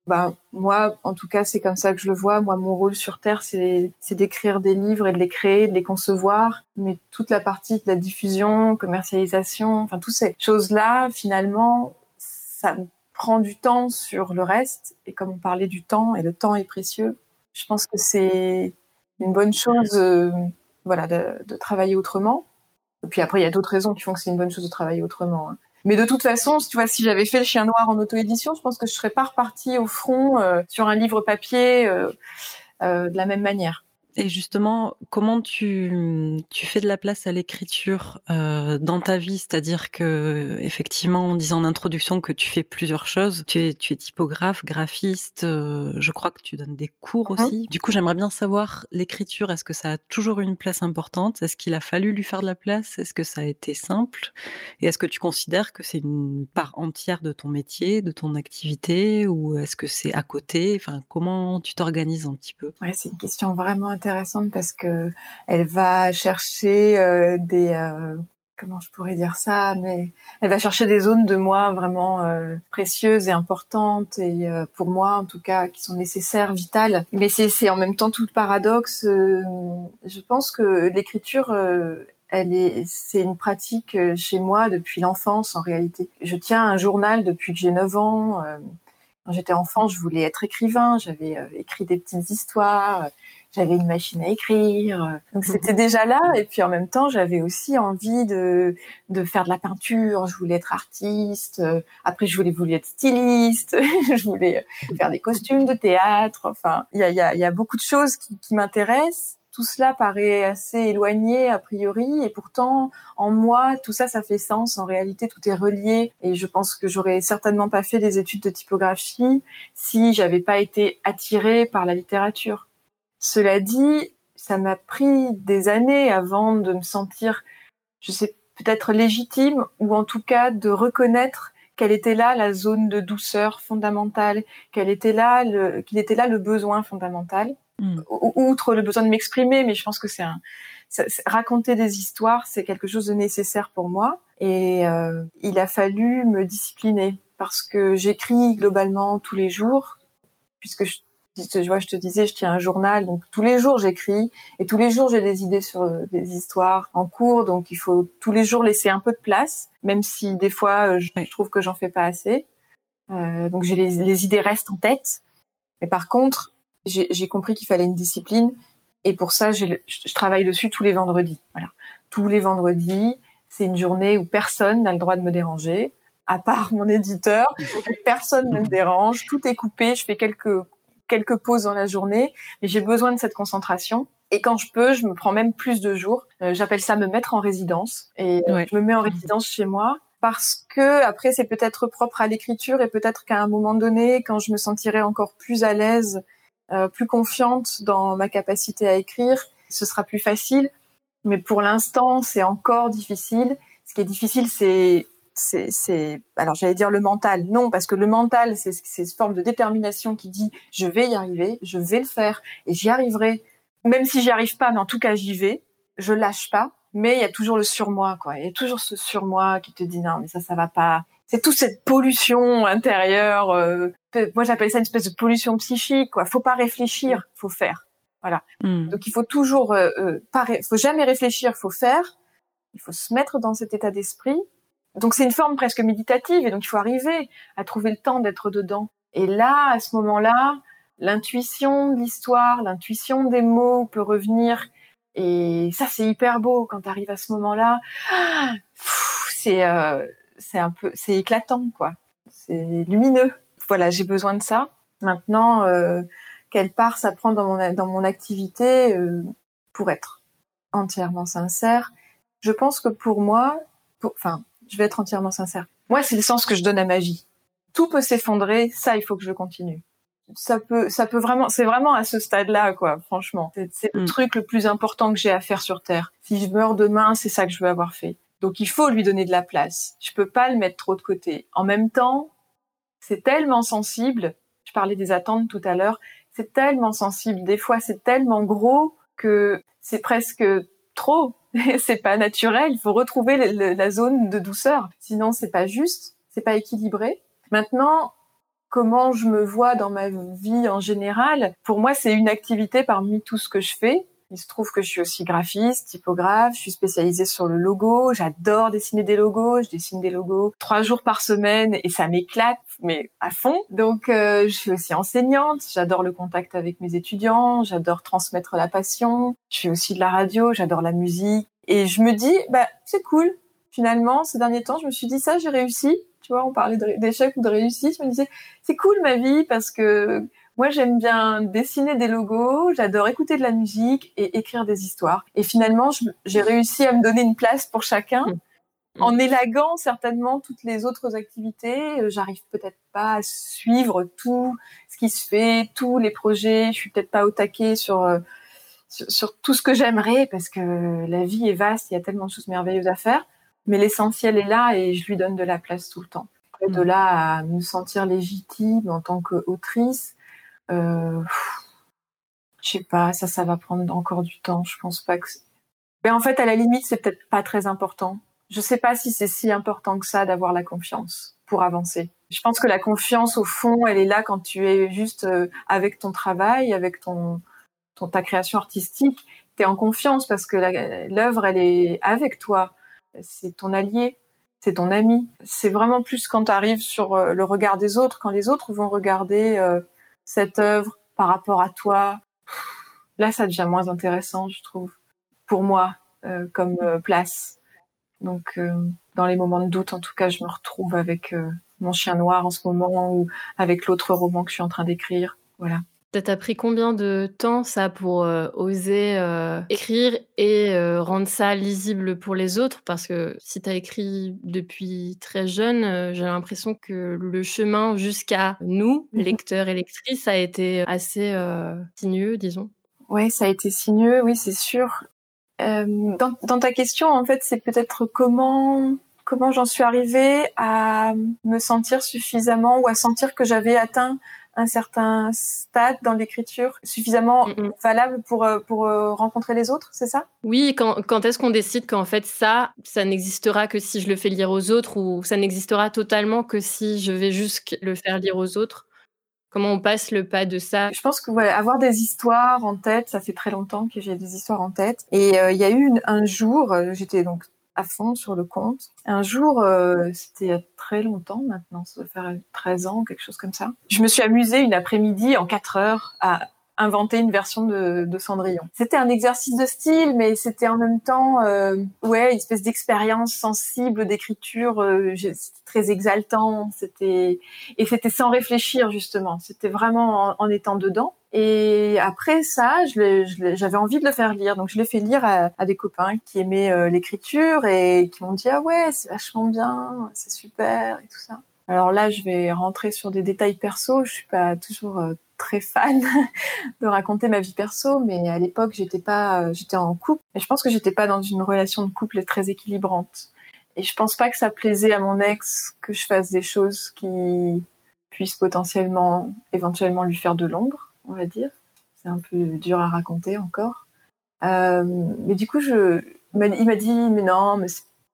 [0.08, 2.40] bah, moi, en tout cas, c'est comme ça que je le vois.
[2.40, 5.82] Moi, mon rôle sur Terre, c'est d'écrire des livres et de les créer, de les
[5.82, 6.64] concevoir.
[6.78, 12.78] Mais toute la partie de la diffusion, commercialisation, enfin, toutes ces choses-là, finalement, ça
[13.14, 14.96] prend du temps sur le reste.
[15.08, 17.18] Et comme on parlait du temps, et le temps est précieux,
[17.54, 18.74] je pense que c'est
[19.20, 20.30] une bonne chose, euh,
[20.84, 22.46] voilà, de, de, travailler autrement.
[23.04, 24.66] Et puis après, il y a d'autres raisons qui font que c'est une bonne chose
[24.66, 25.50] de travailler autrement.
[25.50, 25.58] Hein.
[25.86, 28.62] Mais de toute façon, tu vois, si j'avais fait le chien noir en auto-édition, je
[28.62, 32.12] pense que je serais pas repartie au front euh, sur un livre papier euh,
[32.82, 33.85] euh, de la même manière.
[34.18, 39.38] Et justement, comment tu, tu fais de la place à l'écriture euh, dans ta vie?
[39.38, 43.44] C'est-à-dire que, effectivement, on disait en introduction que tu fais plusieurs choses.
[43.46, 45.44] Tu es, tu es typographe, graphiste.
[45.44, 47.68] Euh, je crois que tu donnes des cours mmh aussi.
[47.70, 49.52] Du coup, j'aimerais bien savoir l'écriture.
[49.52, 51.42] Est-ce que ça a toujours une place importante?
[51.42, 52.98] Est-ce qu'il a fallu lui faire de la place?
[52.98, 54.32] Est-ce que ça a été simple?
[54.80, 58.36] Et est-ce que tu considères que c'est une part entière de ton métier, de ton
[58.36, 60.78] activité, ou est-ce que c'est à côté?
[60.78, 62.72] Enfin, comment tu t'organises un petit peu?
[62.82, 65.12] Ouais, c'est une question vraiment intéressante intéressante parce que
[65.48, 68.16] elle va chercher euh, des euh,
[68.58, 72.56] comment je pourrais dire ça, mais elle va chercher des zones de moi vraiment euh,
[72.72, 77.06] précieuses et importantes et pour moi en tout cas qui sont nécessaires, vitales.
[77.12, 79.02] Mais c'est en même temps tout paradoxe.
[79.04, 81.54] je pense que l'écriture
[82.30, 86.10] elle est, c'est une pratique chez moi depuis l'enfance en réalité.
[86.22, 88.44] Je tiens un journal depuis que j'ai 9 ans.
[89.26, 90.98] Quand j'étais enfant, je voulais être écrivain.
[90.98, 93.10] J'avais écrit des petites histoires
[93.56, 95.20] j'avais une machine à écrire.
[95.34, 95.54] Donc mhm.
[95.54, 96.20] c'était déjà là.
[96.36, 98.76] Et puis en même temps, j'avais aussi envie de,
[99.10, 100.28] de faire de la peinture.
[100.28, 101.62] Je voulais être artiste.
[102.04, 103.78] Après, je voulais, voulais être styliste.
[104.16, 104.66] je voulais
[104.98, 106.48] faire des costumes de théâtre.
[106.50, 109.38] Enfin, il y a, y, a, y a beaucoup de choses qui, qui m'intéressent.
[109.56, 114.38] Tout cela paraît assez éloigné a priori, et pourtant, en moi, tout ça, ça fait
[114.38, 114.78] sens.
[114.78, 118.42] En réalité, tout est relié, et je pense que j'aurais certainement pas fait des études
[118.42, 119.42] de typographie
[119.74, 122.68] si j'avais pas été attirée par la littérature.
[123.20, 127.44] Cela dit, ça m'a pris des années avant de me sentir,
[128.00, 132.88] je sais, peut-être légitime ou en tout cas de reconnaître quelle était là la zone
[132.88, 138.02] de douceur fondamentale, quel était là le, qu'il était là le besoin fondamental, hmm.
[138.10, 140.40] outre le besoin de m'exprimer, mais je pense que c'est un,
[141.26, 144.22] raconter des histoires, c'est quelque chose de nécessaire pour moi.
[144.40, 149.98] Et euh, il a fallu me discipliner parce que j'écris globalement tous les jours,
[150.60, 151.00] puisque je
[151.38, 154.66] je vois, je te disais, je tiens un journal, donc tous les jours j'écris et
[154.66, 158.10] tous les jours j'ai des idées sur euh, des histoires en cours, donc il faut
[158.20, 161.50] tous les jours laisser un peu de place, même si des fois euh, je, trouve
[161.50, 162.46] que j'en fais pas assez.
[163.12, 165.22] Euh, donc j'ai les, les, idées restent en tête,
[165.82, 166.54] mais par contre
[166.86, 168.54] j'ai compris qu'il fallait une discipline
[169.04, 171.40] et pour ça je, je travaille dessus tous les vendredis.
[171.54, 171.70] Voilà,
[172.10, 173.16] tous les vendredis,
[173.50, 175.94] c'est une journée où personne n'a le droit de me déranger
[176.28, 177.46] à part mon éditeur.
[178.04, 179.96] Personne ne me dérange, tout est coupé.
[179.96, 180.64] Je fais quelques
[181.08, 184.08] quelques pauses dans la journée, mais j'ai besoin de cette concentration.
[184.32, 186.24] Et quand je peux, je me prends même plus de jours.
[186.42, 188.10] Euh, j'appelle ça me mettre en résidence.
[188.18, 192.28] Et je me mets en résidence chez moi parce que après c'est peut-être propre à
[192.28, 196.24] l'écriture et peut-être qu'à un moment donné, quand je me sentirai encore plus à l'aise,
[196.72, 200.72] euh, plus confiante dans ma capacité à écrire, ce sera plus facile.
[201.26, 203.58] Mais pour l'instant, c'est encore difficile.
[203.86, 205.06] Ce qui est difficile, c'est
[205.36, 209.42] c'est, alors j'allais dire le mental, non, parce que le mental, c'est, cette forme de
[209.42, 213.44] détermination qui dit je vais y arriver, je vais le faire et j'y arriverai.
[213.84, 215.62] Même si j'y arrive pas, mais en tout cas j'y vais,
[215.98, 216.72] je lâche pas.
[216.94, 218.40] Mais il y a toujours le surmoi, quoi.
[218.40, 221.04] Il y a toujours ce surmoi qui te dit non, mais ça, ça va pas.
[221.28, 223.50] C'est toute cette pollution intérieure.
[223.52, 223.90] Euh,
[224.34, 226.24] moi, j'appelle ça une espèce de pollution psychique, quoi.
[226.24, 227.86] Faut pas réfléchir, faut faire.
[228.22, 228.44] Voilà.
[228.64, 228.88] Hmm.
[228.88, 232.18] Donc il faut toujours, euh, euh, pas, faut jamais réfléchir, faut faire.
[232.74, 234.40] Il faut se mettre dans cet état d'esprit
[234.98, 238.20] donc c'est une forme presque méditative et donc il faut arriver à trouver le temps
[238.20, 238.90] d'être dedans.
[239.14, 240.60] Et là, à ce moment-là,
[241.00, 244.68] l'intuition de l'histoire, l'intuition des mots peut revenir.
[245.16, 247.80] Et ça, c'est hyper beau quand tu arrives à ce moment-là.
[249.30, 250.06] C'est euh,
[250.54, 251.94] un peu, c'est éclatant quoi.
[252.30, 253.34] C'est lumineux.
[253.68, 254.70] Voilà, j'ai besoin de ça.
[255.02, 256.02] Maintenant, euh,
[256.50, 259.24] quelle part ça prend dans mon dans mon activité euh,
[259.72, 260.22] pour être
[260.72, 261.92] entièrement sincère
[262.42, 263.60] Je pense que pour moi,
[264.04, 265.66] enfin je vais être entièrement sincère.
[265.90, 267.26] Moi, c'est le sens que je donne à ma vie.
[267.74, 269.84] Tout peut s'effondrer, ça, il faut que je continue.
[270.36, 272.98] Ça peut, ça peut vraiment, c'est vraiment à ce stade-là, quoi.
[273.06, 274.06] Franchement, c'est le mm.
[274.06, 276.12] truc le plus important que j'ai à faire sur Terre.
[276.24, 278.18] Si je meurs demain, c'est ça que je veux avoir fait.
[278.42, 279.96] Donc, il faut lui donner de la place.
[280.00, 281.48] Je peux pas le mettre trop de côté.
[281.54, 282.32] En même temps,
[283.00, 284.36] c'est tellement sensible.
[284.64, 286.00] Je parlais des attentes tout à l'heure.
[286.32, 287.44] C'est tellement sensible.
[287.44, 290.44] Des fois, c'est tellement gros que c'est presque
[290.96, 291.36] trop
[291.80, 292.74] c'est pas naturel.
[292.74, 294.90] Il faut retrouver la zone de douceur.
[295.00, 297.22] Sinon, c'est pas juste, c'est pas équilibré.
[297.52, 298.14] Maintenant,
[298.70, 301.54] comment je me vois dans ma vie en général?
[301.64, 304.06] Pour moi, c'est une activité parmi tout ce que je fais.
[304.32, 308.12] Il se trouve que je suis aussi graphiste, typographe, je suis spécialisée sur le logo,
[308.14, 312.58] j'adore dessiner des logos, je dessine des logos trois jours par semaine et ça m'éclate,
[312.82, 313.56] mais à fond.
[313.70, 318.68] Donc euh, je suis aussi enseignante, j'adore le contact avec mes étudiants, j'adore transmettre la
[318.68, 322.68] passion, je fais aussi de la radio, j'adore la musique et je me dis, bah
[322.86, 323.32] c'est cool.
[323.72, 325.96] Finalement, ces derniers temps, je me suis dit ça, j'ai réussi.
[326.22, 328.28] Tu vois, on parlait d'échec ou de réussite, je me disais,
[328.64, 333.42] c'est cool ma vie parce que moi, j'aime bien dessiner des logos, j'adore écouter de
[333.42, 335.26] la musique et écrire des histoires.
[335.36, 335.90] Et finalement,
[336.26, 338.26] j'ai réussi à me donner une place pour chacun.
[338.26, 339.02] Mmh.
[339.02, 344.56] En élaguant certainement toutes les autres activités, euh, j'arrive peut-être pas à suivre tout
[344.88, 346.68] ce qui se fait, tous les projets.
[346.68, 348.20] Je suis peut-être pas au taquet sur, euh,
[348.88, 352.00] sur, sur tout ce que j'aimerais parce que la vie est vaste, il y a
[352.00, 353.28] tellement de choses merveilleuses à faire.
[353.68, 356.28] Mais l'essentiel est là et je lui donne de la place tout le temps.
[356.66, 356.84] De mmh.
[356.84, 360.15] là à me sentir légitime en tant qu'autrice,
[360.72, 361.22] euh,
[362.62, 364.64] je sais pas, ça, ça va prendre encore du temps.
[364.64, 365.28] Je pense pas que.
[366.04, 368.20] Mais en fait, à la limite, c'est peut-être pas très important.
[368.50, 372.10] Je sais pas si c'est si important que ça d'avoir la confiance pour avancer.
[372.30, 375.48] Je pense que la confiance, au fond, elle est là quand tu es juste euh,
[375.68, 377.42] avec ton travail, avec ton,
[378.12, 379.26] ta création artistique.
[379.58, 380.58] Tu es en confiance parce que
[381.08, 382.74] l'œuvre, elle est avec toi.
[383.22, 384.18] C'est ton allié,
[384.60, 385.28] c'est ton ami.
[385.44, 388.74] C'est vraiment plus quand tu arrives sur euh, le regard des autres, quand les autres
[388.74, 389.80] vont regarder euh,
[390.26, 392.20] cette œuvre par rapport à toi,
[393.18, 394.92] là, ça devient moins intéressant, je trouve,
[395.48, 397.60] pour moi, euh, comme euh, place.
[398.20, 401.34] Donc, euh, dans les moments de doute, en tout cas, je me retrouve avec
[401.80, 404.84] mon chien noir en ce moment ou avec l'autre roman que je suis en train
[404.84, 405.38] d'écrire.
[405.60, 405.82] Voilà.
[406.16, 411.28] Ça t'a pris combien de temps ça pour euh, oser euh, écrire et euh, rendre
[411.28, 412.84] ça lisible pour les autres?
[412.86, 418.58] Parce que si tu as écrit depuis très jeune, j'ai l'impression que le chemin jusqu'à
[418.62, 421.38] nous, mmh lecteurs et lectrices, a été assez
[421.96, 422.70] sinueux, disons.
[423.10, 425.04] Oui, ça a été sinueux, oui, c'est sûr.
[425.60, 431.60] Dans, dans, ta question, en fait, c'est peut-être comment comment j'en suis arrivée à me
[431.60, 434.20] sentir suffisamment ou à sentir que j'avais atteint
[434.56, 437.48] un certain stade dans l'écriture suffisamment
[437.84, 440.26] valable pour, euh, pour euh, rencontrer les autres, c'est ça?
[440.44, 444.16] Oui, quand, quand est-ce qu'on décide qu'en fait ça, ça n'existera que si je le
[444.16, 448.20] fais lire aux autres ou ça n'existera totalement que si je vais juste le faire
[448.20, 448.88] lire aux autres?
[449.50, 450.92] Comment on passe le pas de ça?
[450.92, 454.16] Je pense que voilà, avoir des histoires en tête, ça fait très longtemps que j'ai
[454.16, 455.06] des histoires en tête.
[455.14, 458.90] Et euh, il y a eu un jour, j'étais donc à fond sur le compte.
[459.06, 463.04] Un jour, euh, c'était il y a très longtemps maintenant, ça doit faire 13 ans,
[463.04, 463.72] quelque chose comme ça.
[463.90, 468.64] Je me suis amusée une après-midi en 4 heures à inventer une version de, Cendrillon.
[468.74, 473.34] C'était un exercice de style, mais c'était en même temps, euh, ouais, une espèce d'expérience
[473.34, 474.82] sensible d'écriture.
[474.82, 476.70] Euh, c'était très exaltant.
[476.76, 477.40] C'était
[477.78, 479.40] et c'était sans réfléchir justement.
[479.40, 481.14] C'était vraiment en, en, étant dedans.
[481.38, 485.66] Et après ça, j'avais envie de le faire lire, donc je l'ai fait lire à,
[485.66, 490.10] des copains qui aimaient euh, l'écriture et qui m'ont dit ah ouais, c'est vachement bien,
[490.14, 491.42] c'est super et tout ça.
[491.68, 494.06] Alors là, je vais rentrer sur des détails perso.
[494.06, 496.02] Je suis pas toujours euh, très fan
[496.82, 500.40] de raconter ma vie perso, mais à l'époque, j'étais pas, euh, j'étais en couple, et
[500.40, 503.32] je pense que j'étais pas dans une relation de couple très équilibrante.
[503.76, 506.92] Et je pense pas que ça plaisait à mon ex que je fasse des choses
[506.92, 507.62] qui
[508.10, 511.50] puissent potentiellement, éventuellement lui faire de l'ombre, on va dire.
[511.96, 513.88] C'est un peu dur à raconter encore.
[514.44, 514.84] Euh,
[515.20, 517.68] mais du coup, il m'a dit, mais non, mais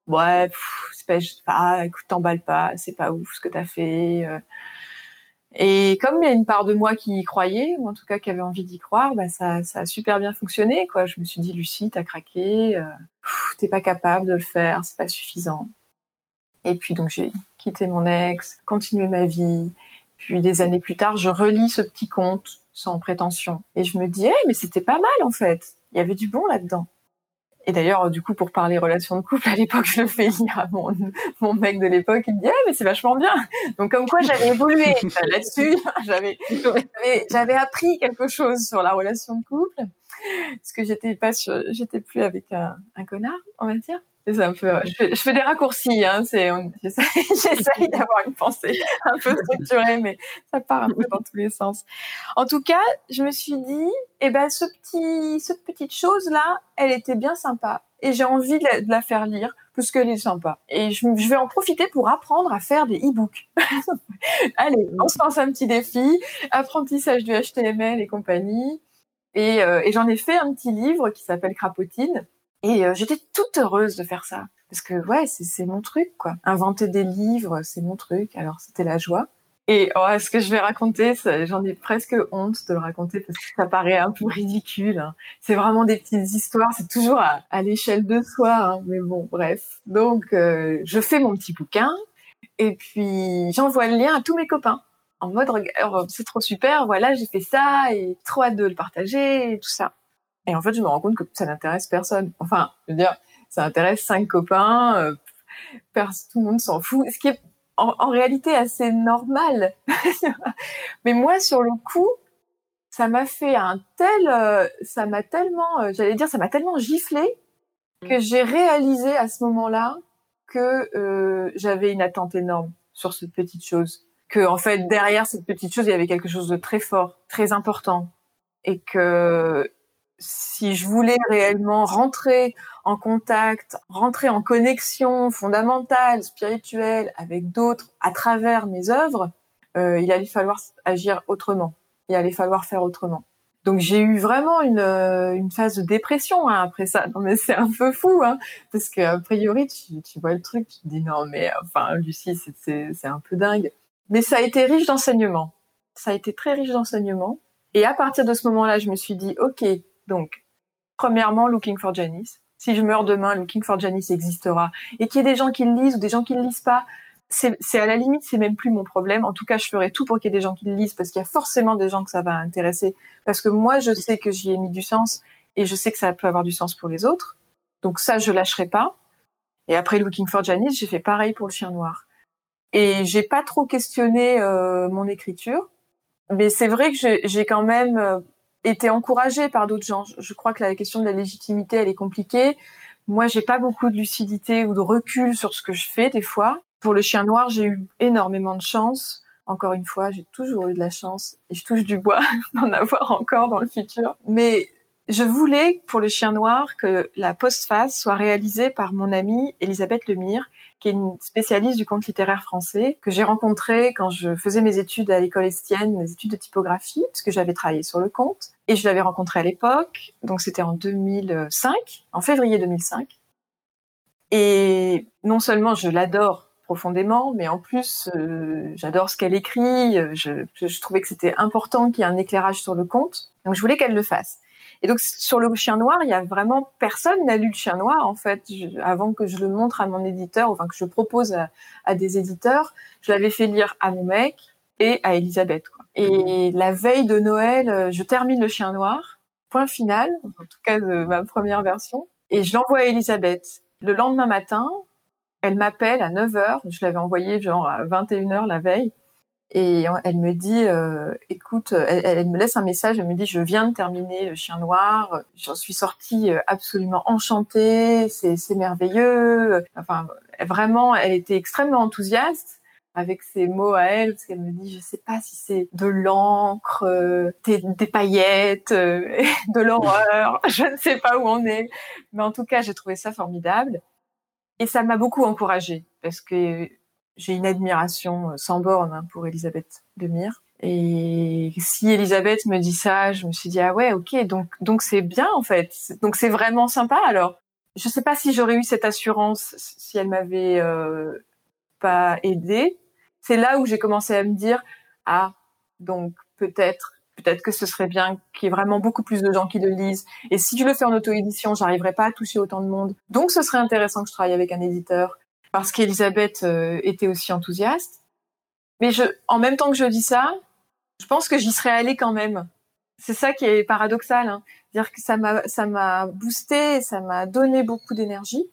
[0.08, 0.49] ouais,
[0.93, 4.25] c'est pas, pas, écoute, t'emballe pas, c'est pas ouf ce que t'as fait.
[4.25, 4.39] Euh.
[5.54, 8.06] Et comme il y a une part de moi qui y croyait, ou en tout
[8.06, 10.88] cas qui avait envie d'y croire, bah ça, ça a super bien fonctionné.
[10.88, 11.06] Quoi.
[11.06, 12.84] Je me suis dit, Lucie, t'as craqué, euh,
[13.58, 15.69] t'es pas capable de le faire, c'est pas suffisant.
[16.63, 19.71] Et puis donc j'ai quitté mon ex, continué ma vie.
[20.17, 23.64] Puis des années plus tard, je relis ce petit conte sans prétention.
[23.76, 25.74] Et je me dis, mais c'était pas mal en fait.
[25.92, 26.88] Il y avait du bon là-dedans.
[27.68, 30.58] Et d'ailleurs, du coup, pour parler relations de couple, à l'époque, je le fais lire
[30.58, 30.92] à mon,
[31.42, 32.24] mon mec de l'époque.
[32.28, 33.34] Il me dit, mais c'est vachement bien.
[33.78, 34.96] Donc, comme quoi, j'avais évolué
[35.32, 35.78] là-dessus.
[36.06, 36.38] J'avais,
[37.30, 39.84] j'avais appris quelque chose sur la relation de couple.
[40.58, 41.32] Parce que j'étais pas
[41.70, 44.00] j'étais plus avec un, connard, on va dire.
[44.28, 46.60] C'est un peu, je fais, je fais, des raccourcis, hein, j'essaye
[47.90, 50.16] d'avoir une pensée un peu structurée, mais
[50.52, 51.86] ça part un peu dans tous les sens.
[52.36, 56.92] En tout cas, je me suis dit, eh ben, ce petit, cette petite chose-là, elle
[56.92, 57.82] était bien sympa.
[58.04, 60.60] Et j'ai envie de la, de la, faire lire, parce qu'elle est sympa.
[60.70, 63.50] Et je, je, vais en profiter pour apprendre à faire des e-books.
[64.58, 68.82] Allez, on se lance un petit défi, apprentissage du HTML et compagnie.
[69.34, 72.28] Et, euh, et j'en ai fait un petit livre qui s'appelle Crapotine
[72.63, 74.48] Et euh, j'étais toute heureuse de faire ça.
[74.70, 76.36] Parce que ouais, c'est mon truc, quoi.
[76.44, 78.36] Inventer des livres, c'est mon truc.
[78.36, 79.28] Alors c'était la joie.
[79.67, 81.13] Et oh, ce que je vais raconter,
[81.46, 85.00] j'en ai presque honte de le raconter parce que ça paraît un peu ridicule.
[85.00, 85.15] Hein.
[85.39, 88.54] C'est vraiment des petites histoires, c'est toujours à, l'échelle de soi.
[88.54, 88.82] Hein.
[88.86, 89.80] Mais bon, bref.
[89.86, 91.89] Donc, euh, je fais mon petit bouquin
[92.58, 94.82] et puis j'envoie le lien à tous mes copains
[95.22, 95.50] en mode
[96.10, 99.70] c'est trop super, voilà, j'ai fait ça et trop hâte de le partager et tout
[99.70, 99.94] ça.
[100.48, 102.32] Et en fait, je me rends compte que ça n'intéresse personne.
[102.40, 103.16] Enfin, je veux dire,
[103.50, 105.16] ça intéresse cinq copains, euh,
[105.94, 107.08] tout le monde s'en fout.
[107.12, 107.40] Ce qui est
[107.78, 109.74] en, réalité assez normal.
[111.06, 112.10] Mais moi, sur le coup,
[112.90, 116.78] ça m'a fait un tel, euh, ça m'a tellement, euh, j'allais dire, ça m'a tellement
[116.78, 117.38] giflé
[118.08, 119.98] que j'ai réalisé à ce moment-là
[120.48, 124.06] que euh, j'avais une attente énorme sur cette petite chose.
[124.32, 127.20] Que en fait, derrière cette petite chose, il y avait quelque chose de très fort,
[127.28, 128.10] très important,
[128.63, 129.70] et que
[130.20, 138.12] si je voulais réellement rentrer en contact, rentrer en connexion fondamentale, spirituelle avec d'autres à
[138.12, 139.32] travers mes œuvres,
[139.78, 141.74] euh, il allait falloir agir autrement.
[142.08, 143.26] Il allait falloir faire autrement.
[143.65, 147.08] Donc j'ai eu vraiment une, euh, phase de dépression hein, après ça.
[147.13, 148.39] Non mais c'est un peu fou, hein,
[148.72, 152.36] parce qu'a priori tu, tu vois le truc, tu te dis non mais enfin Lucie
[152.36, 153.72] c'est un peu dingue.
[154.12, 155.56] Mais ça a été riche d'enseignements.
[155.95, 157.39] Ça a été très riche d'enseignements.
[157.74, 159.63] Et à partir de ce moment-là, je me suis dit ok,
[160.08, 160.43] donc,
[160.97, 162.41] premièrement, Looking for Janice.
[162.58, 164.71] Si je meurs demain, Looking for Janice existera.
[165.00, 166.62] Et qu'il y ait des gens qui le lisent ou des gens qui le lisent
[166.62, 166.86] pas,
[167.30, 169.24] c'est à la limite, c'est même plus mon problème.
[169.24, 170.93] En tout cas, je ferai tout pour qu'il y ait des gens qui le lisent
[170.93, 172.93] parce qu'il y a forcément des gens que ça va intéresser.
[173.26, 175.21] Parce que moi, je sais que j'y ai mis du sens
[175.56, 177.38] et je sais que ça peut avoir du sens pour les autres.
[177.82, 178.97] Donc ça, je lâcherai pas.
[179.69, 182.06] Et après Looking for Janice, j'ai fait pareil pour le chien noir.
[182.74, 185.70] Et j'ai pas trop questionné euh, mon écriture,
[186.30, 188.20] mais c'est vrai que j'ai quand même euh,
[188.64, 190.06] été encouragée par d'autres gens.
[190.18, 192.58] Je crois que la question de la légitimité, elle est compliquée.
[193.08, 196.22] Moi, j'ai pas beaucoup de lucidité ou de recul sur ce que je fais des
[196.22, 196.62] fois.
[196.80, 199.24] Pour le chien noir, j'ai eu énormément de chance.
[199.48, 202.22] Encore une fois, j'ai toujours eu de la chance et je touche du bois
[202.54, 204.16] d'en avoir encore dans le futur.
[204.28, 204.70] Mais
[205.10, 210.08] je voulais, pour le chien noir, que la postface soit réalisée par mon amie Elisabeth
[210.08, 210.50] Lemire,
[210.82, 214.80] qui est une spécialiste du conte littéraire français, que j'ai rencontrée quand je faisais mes
[214.80, 218.50] études à l'école Estienne, mes études de typographie, parce que j'avais travaillé sur le conte.
[218.67, 221.74] Et je l'avais rencontrée à l'époque, donc c'était en 2005,
[222.12, 223.08] en février 2005.
[224.32, 229.98] Et non seulement je l'adore profondément, mais en plus euh, j'adore ce qu'elle écrit.
[230.15, 233.54] Je, je trouvais que c'était important qu'il y ait un éclairage sur le conte, donc
[233.54, 234.39] je voulais qu'elle le fasse.
[234.82, 237.76] Et donc sur le chien noir, il y a vraiment personne n'a lu le chien
[237.78, 238.44] noir en fait
[238.82, 241.38] avant que je le montre à mon éditeur, enfin que je propose
[241.86, 242.74] à, des éditeurs.
[243.02, 244.38] Je l'avais fait lire à mon mec
[244.80, 245.70] et à Elisabeth.
[245.70, 245.86] Quoi.
[245.96, 250.58] Et la veille de Noël, euh, je termine le chien noir, point final, en tout
[250.63, 253.62] cas de ma première version, et je l'envoie à Elisabeth.
[253.82, 254.67] Le lendemain matin,
[255.41, 258.94] elle m'appelle à 9h, je l'avais envoyé genre à 21h la veille,
[259.54, 263.42] et elle me dit, euh, écoute, elle, me laisse un message, elle me dit, je
[263.42, 269.66] viens de terminer le Chien Noir, j'en suis sortie euh, absolument enchantée, c'est merveilleux.
[269.76, 270.08] Enfin,
[270.40, 272.62] vraiment, elle était extrêmement enthousiaste
[272.94, 275.86] avec ses mots à elle, parce qu'elle me dit, je sais pas si c'est de
[275.88, 281.70] l'encre, euh, des, paillettes, de l'horreur, je ne sais pas où on est,
[282.14, 283.82] mais en tout cas, j'ai trouvé ça formidable.
[284.60, 286.70] Et ça m'a beaucoup encouragée, parce que
[287.22, 290.44] j'ai une admiration euh, sans borne hein, pour Elisabeth Lemire.
[290.64, 294.82] Et si Elisabeth me dit ça, je me suis dit ah ouais ok donc donc
[294.82, 295.74] c'est bien en fait.
[296.02, 297.00] Donc c'est vraiment sympa.
[297.08, 297.36] Alors
[297.76, 301.26] je sais pas si j'aurais eu cette assurance si elle m'avait euh,
[301.80, 302.78] pas aidée
[303.22, 304.62] c'est là où j'ai commencé à me dire
[305.06, 305.34] ah
[305.80, 309.48] donc peut-être peut-être que ce serait bien qu'il y ait vraiment beaucoup plus de gens
[309.48, 310.06] qui le lisent.
[310.32, 312.96] Et si je le fais en auto-édition j'arriverai pas à toucher autant de monde.
[313.10, 315.18] Donc ce serait intéressant que je travaille avec un éditeur
[315.52, 318.04] parce qu'Elisabeth euh, était aussi enthousiaste.
[318.80, 320.34] Mais je, en même temps que je dis ça,
[321.00, 322.48] je pense que j'y serais allée quand même.
[322.98, 324.44] C'est ça qui est paradoxal, hein.
[324.74, 328.46] dire que ça m'a ça m'a boosté, ça m'a donné beaucoup d'énergie.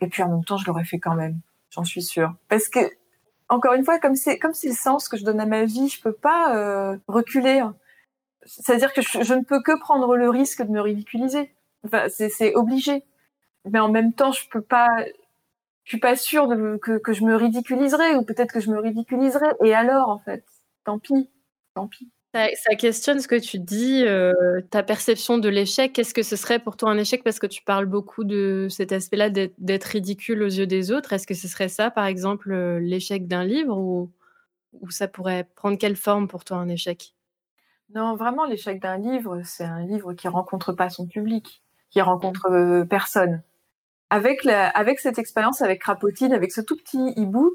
[0.00, 1.40] Et puis en même temps, je l'aurais fait quand même,
[1.70, 2.34] j'en suis sûre.
[2.48, 2.80] Parce que
[3.48, 5.88] encore une fois, comme c'est comme c'est le sens que je donne à ma vie,
[5.88, 7.62] je peux pas euh, reculer.
[8.44, 11.54] C'est-à-dire que je, ne peux que prendre le risque de me ridiculiser.
[11.84, 13.04] Enfin, c'est obligé.
[13.70, 14.88] Mais en même temps, je peux pas
[15.84, 18.78] je suis pas sûre de, que, que je me ridiculiserai ou peut-être que je me
[18.80, 19.46] ridiculiserai.
[19.64, 20.44] Et alors, en fait,
[20.84, 21.30] tant pis,
[21.74, 22.10] tant pis.
[22.32, 25.92] Ça, questionne ce que tu dis, euh, ta perception de l'échec.
[25.92, 27.24] Qu'est-ce que ce serait pour toi un échec?
[27.24, 31.12] Parce que tu parles beaucoup de cet aspect-là d'être ridicule aux yeux des autres.
[31.12, 34.12] Est-ce que ce serait ça, par exemple, euh, l'échec d'un livre ou,
[34.80, 37.14] ou ça pourrait prendre quelle forme pour toi un échec?
[37.92, 41.62] Non, vraiment, l'échec d'un livre, c'est un livre qui rencontre pas son public.
[41.90, 43.42] qui rencontre personne.
[44.10, 47.54] Avec cette expérience avec Krapotine, avec ce tout petit e-book,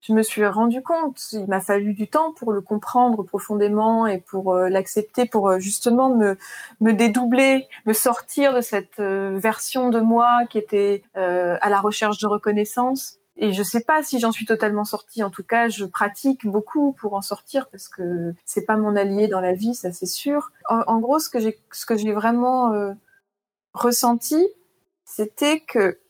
[0.00, 1.32] je me suis rendu compte.
[1.32, 6.92] Il m'a fallu du temps pour le comprendre profondément et pour l'accepter, pour justement me
[6.92, 13.18] dédoubler, me sortir de cette version de moi qui était à la recherche de reconnaissance
[13.36, 15.22] et je sais pas si j'en suis totalement sortie.
[15.22, 19.26] En tout cas, je pratique beaucoup pour en sortir parce que c'est pas mon allié
[19.26, 20.52] dans la vie, ça c'est sûr.
[20.68, 22.92] En, gros, ce que j'ai, ce que j'ai vraiment euh,
[23.72, 24.46] ressenti,
[25.16, 26.00] c'était que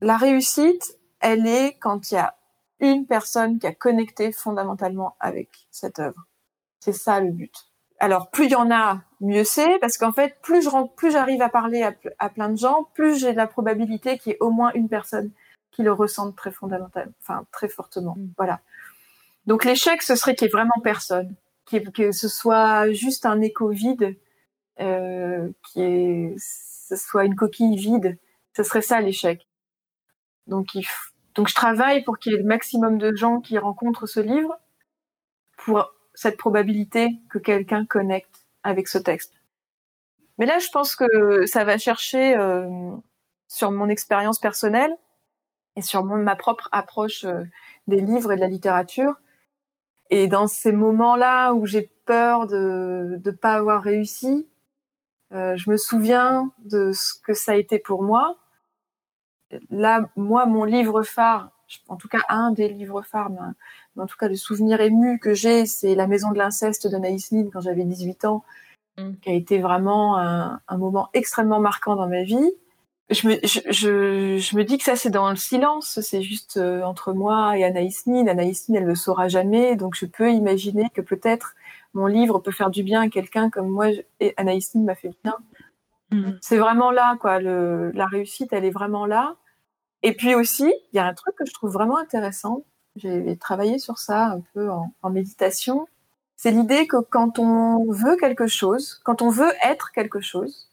[0.00, 2.34] la réussite, elle est quand il y a
[2.80, 6.26] une personne qui a connecté fondamentalement avec cette œuvre.
[6.80, 7.54] C'est ça le but.
[7.98, 11.42] Alors plus il y en a, mieux c'est, parce qu'en fait, plus je plus j'arrive
[11.42, 14.50] à parler à, à plein de gens, plus j'ai la probabilité qu'il y ait au
[14.50, 15.30] moins une personne
[15.70, 18.14] qui le ressentent très fondamentalement, enfin très fortement.
[18.16, 18.28] Mm.
[18.38, 18.60] Voilà.
[19.46, 21.34] Donc l'échec, ce serait qu'il n'y ait vraiment personne,
[21.66, 24.16] que ce soit juste un écho vide,
[24.80, 28.18] euh, qui est, ce soit une coquille vide.
[28.56, 29.46] Ce serait ça l'échec.
[30.46, 34.58] Donc, je travaille pour qu'il y ait le maximum de gens qui rencontrent ce livre,
[35.58, 39.34] pour cette probabilité que quelqu'un connecte avec ce texte.
[40.38, 42.96] Mais là, je pense que ça va chercher euh,
[43.48, 44.96] sur mon expérience personnelle
[45.76, 47.44] et sur ma propre approche euh,
[47.86, 49.14] des livres et de la littérature.
[50.08, 54.48] Et dans ces moments-là où j'ai peur de ne pas avoir réussi,
[55.32, 58.38] euh, je me souviens de ce que ça a été pour moi.
[59.70, 61.50] Là, moi, mon livre phare,
[61.88, 65.34] en tout cas un des livres phares, mais, en tout cas le souvenir ému que
[65.34, 68.44] j'ai, c'est La Maison de l'inceste de Naïs Nin quand j'avais 18 ans,
[68.98, 69.14] mm.
[69.22, 72.52] qui a été vraiment un, un moment extrêmement marquant dans ma vie
[73.10, 76.82] je me, je, je, me dis que ça c'est dans le silence, c'est juste euh,
[76.82, 78.26] entre moi et Anaïs Nin.
[78.26, 81.54] Anaïs Nin, elle le saura jamais, donc je peux imaginer que peut-être
[81.94, 83.88] mon livre peut faire du bien à quelqu'un comme moi
[84.20, 85.36] et Anaïs Nin m'a fait du bien.
[86.10, 86.32] Mm.
[86.40, 87.40] C'est vraiment là, quoi.
[87.40, 89.36] Le, la réussite, elle est vraiment là.
[90.02, 92.64] Et puis aussi, il y a un truc que je trouve vraiment intéressant.
[92.96, 95.86] J'ai travaillé sur ça un peu en, méditation.
[96.36, 100.70] C'est l'idée que quand on veut quelque chose, quand on veut être quelque chose,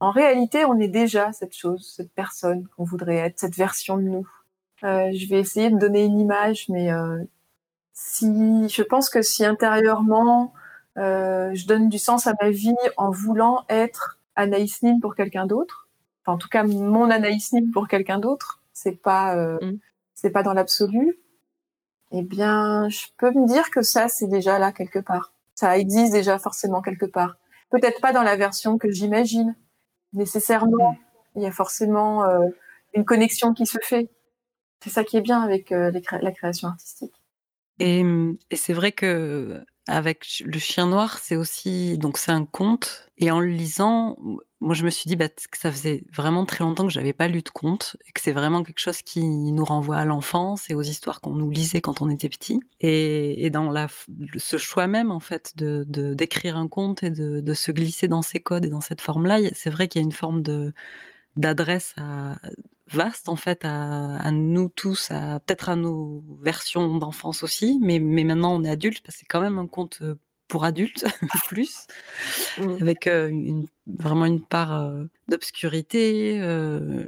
[0.00, 4.02] en réalité, on est déjà cette chose, cette personne qu'on voudrait être, cette version de
[4.02, 4.28] nous.
[4.84, 7.22] Euh, je vais essayer de donner une image, mais euh,
[7.92, 10.52] si je pense que si intérieurement
[10.96, 15.46] euh, je donne du sens à ma vie en voulant être Anaïs Nin pour quelqu'un
[15.46, 15.88] d'autre,
[16.22, 19.78] enfin, en tout cas mon Anaïs Nin pour quelqu'un d'autre, c'est pas mm.
[20.14, 21.18] c'est pas dans l'absolu.
[22.12, 25.32] Eh bien, je peux me dire que ça c'est déjà là quelque part.
[25.54, 27.36] Ça existe déjà forcément quelque part.
[27.70, 29.56] Peut-être pas dans la version que j'imagine,
[30.12, 30.96] nécessairement.
[31.36, 32.46] Il y a forcément euh,
[32.94, 34.08] une connexion qui se fait.
[34.80, 37.14] C'est ça qui est bien avec euh, la création artistique.
[37.80, 38.04] Et,
[38.50, 43.08] et c'est vrai que avec le chien noir, c'est aussi donc c'est un conte.
[43.18, 44.16] Et en le lisant,
[44.60, 47.28] moi je me suis dit bah, que ça faisait vraiment très longtemps que j'avais pas
[47.28, 50.74] lu de conte et que c'est vraiment quelque chose qui nous renvoie à l'enfance et
[50.74, 52.60] aux histoires qu'on nous lisait quand on était petit.
[52.80, 53.88] Et, dans la,
[54.36, 58.22] ce choix même en fait de d'écrire un conte et de, de se glisser dans
[58.22, 60.72] ces codes et dans cette forme-là, c'est vrai qu'il y a une forme de
[61.36, 61.94] d'adresse
[62.92, 67.98] vaste en fait à, à nous tous, à peut-être à nos versions d'enfance aussi, mais,
[67.98, 70.14] mais maintenant on est adulte parce que c'est quand même un conte euh,
[70.48, 71.04] pour adultes
[71.48, 71.86] plus,
[72.58, 72.76] mmh.
[72.80, 77.04] avec euh, une, vraiment une part euh, d'obscurité, euh,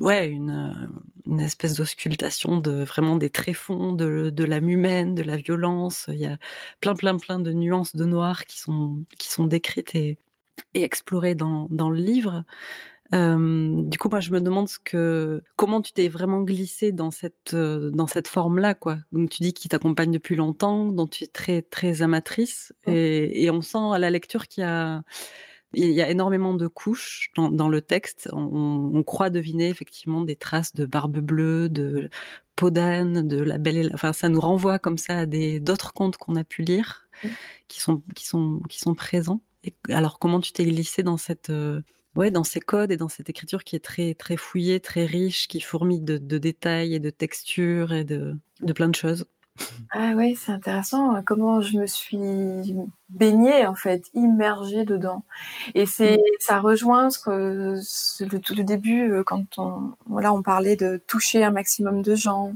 [0.00, 0.88] ouais, une,
[1.26, 6.06] une espèce d'auscultation de vraiment des tréfonds de, de l'âme humaine, de la violence.
[6.08, 6.38] Il y a
[6.80, 10.18] plein, plein, plein de nuances de noir qui sont, qui sont décrites et,
[10.74, 12.44] et explorées dans, dans le livre
[13.12, 17.54] du coup, moi, je me demande ce que, comment tu t'es vraiment glissé dans cette,
[17.54, 18.98] dans cette forme-là, quoi.
[19.12, 23.50] Donc, tu dis qu'il t'accompagne depuis longtemps, dont tu es très, très amatrice, et, et,
[23.50, 25.02] on sent à la lecture qu'il y a,
[25.74, 28.28] il y a énormément de couches dans, dans le texte.
[28.32, 32.08] On, on, croit deviner effectivement des traces de barbe bleue, de
[32.56, 33.90] peau d'âne, de la belle.
[33.94, 37.08] Enfin, ça nous renvoie comme ça à des d'autres contes qu'on a pu lire,
[37.68, 39.42] qui sont qui sont qui sont présents.
[39.64, 41.50] Et alors, comment tu t'es glissé dans cette
[42.16, 45.48] ouais, dans ces codes et dans cette écriture qui est très, très fouillée, très riche,
[45.48, 49.26] qui fourmille de, de détails et de textures et de, de plein de choses.
[49.90, 52.74] Ah oui, c'est intéressant hein, comment je me suis
[53.08, 55.24] baignée en fait, immergée dedans.
[55.74, 56.36] Et c'est, mm.
[56.40, 57.80] ça rejoint ce que
[58.24, 62.14] le tout le début euh, quand on, voilà, on parlait de toucher un maximum de
[62.14, 62.54] gens,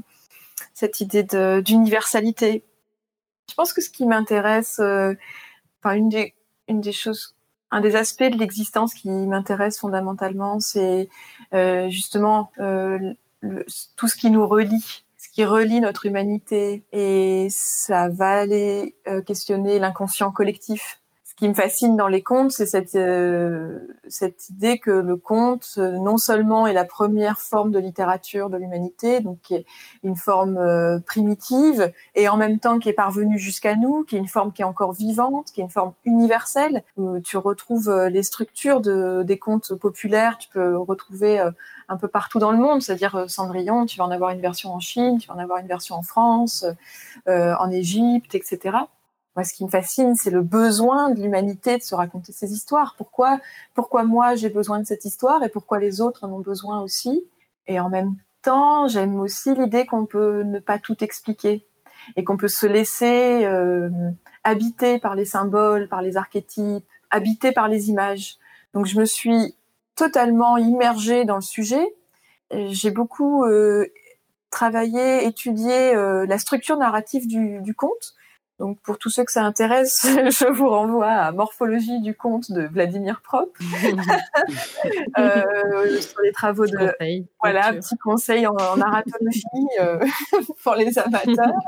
[0.73, 1.23] cette idée
[1.63, 2.63] d'universalité.
[3.49, 5.15] Je pense que ce qui m'intéresse, euh,
[5.81, 6.35] enfin une des,
[6.67, 7.35] une des choses
[7.71, 11.09] un des aspects de l'existence qui m'intéresse fondamentalement, c'est
[11.53, 13.13] euh, justement euh,
[13.95, 19.21] tout ce qui nous relie, ce qui relie notre humanité, et ça va aller euh,
[19.21, 21.00] questionner l'inconscient collectif,
[21.41, 23.79] qui me fascine dans les contes, c'est cette euh,
[24.51, 29.21] idée que le conte euh, non seulement est la première forme de littérature de l'humanité,
[29.21, 29.65] donc qui est
[30.03, 34.19] une forme euh, primitive et en même temps qui est parvenue jusqu'à nous, qui est
[34.19, 38.21] une forme qui est encore vivante, qui est une forme universelle où tu retrouves les
[38.21, 41.39] structures de des contes populaires, tu peux retrouver
[41.89, 44.79] un peu partout dans le monde, c'est-à-dire Cendrillon, tu vas en avoir une version en
[44.79, 46.65] Chine, tu vas en avoir une version en France,
[47.25, 48.77] en Égypte, etc.
[49.35, 52.95] Moi, ce qui me fascine, c'est le besoin de l'humanité de se raconter ces histoires.
[52.97, 53.39] Pourquoi,
[54.03, 57.23] moi j'ai besoin de cette histoire et pourquoi les autres en ont besoin aussi?
[57.67, 61.65] Et en même temps, j'aime aussi l'idée qu'on peut ne pas tout expliquer
[62.17, 63.89] et qu'on peut se laisser euh,
[64.43, 68.37] habiter par les symboles, par les archétypes, habiter par les images.
[68.73, 69.55] Donc, je me suis
[69.95, 71.95] totalement immergée dans le sujet.
[72.51, 73.85] J'ai beaucoup euh,
[74.49, 78.15] travaillé, étudié euh, la structure narrative du conte
[78.61, 82.61] donc pour tous ceux que ça intéresse, je vous renvoie à Morphologie du conte de
[82.61, 83.49] Vladimir Prop
[85.17, 86.93] euh, sur les travaux de
[87.41, 89.41] voilà petit conseil en, en narratologie
[89.79, 90.05] euh,
[90.63, 91.59] pour les amateurs,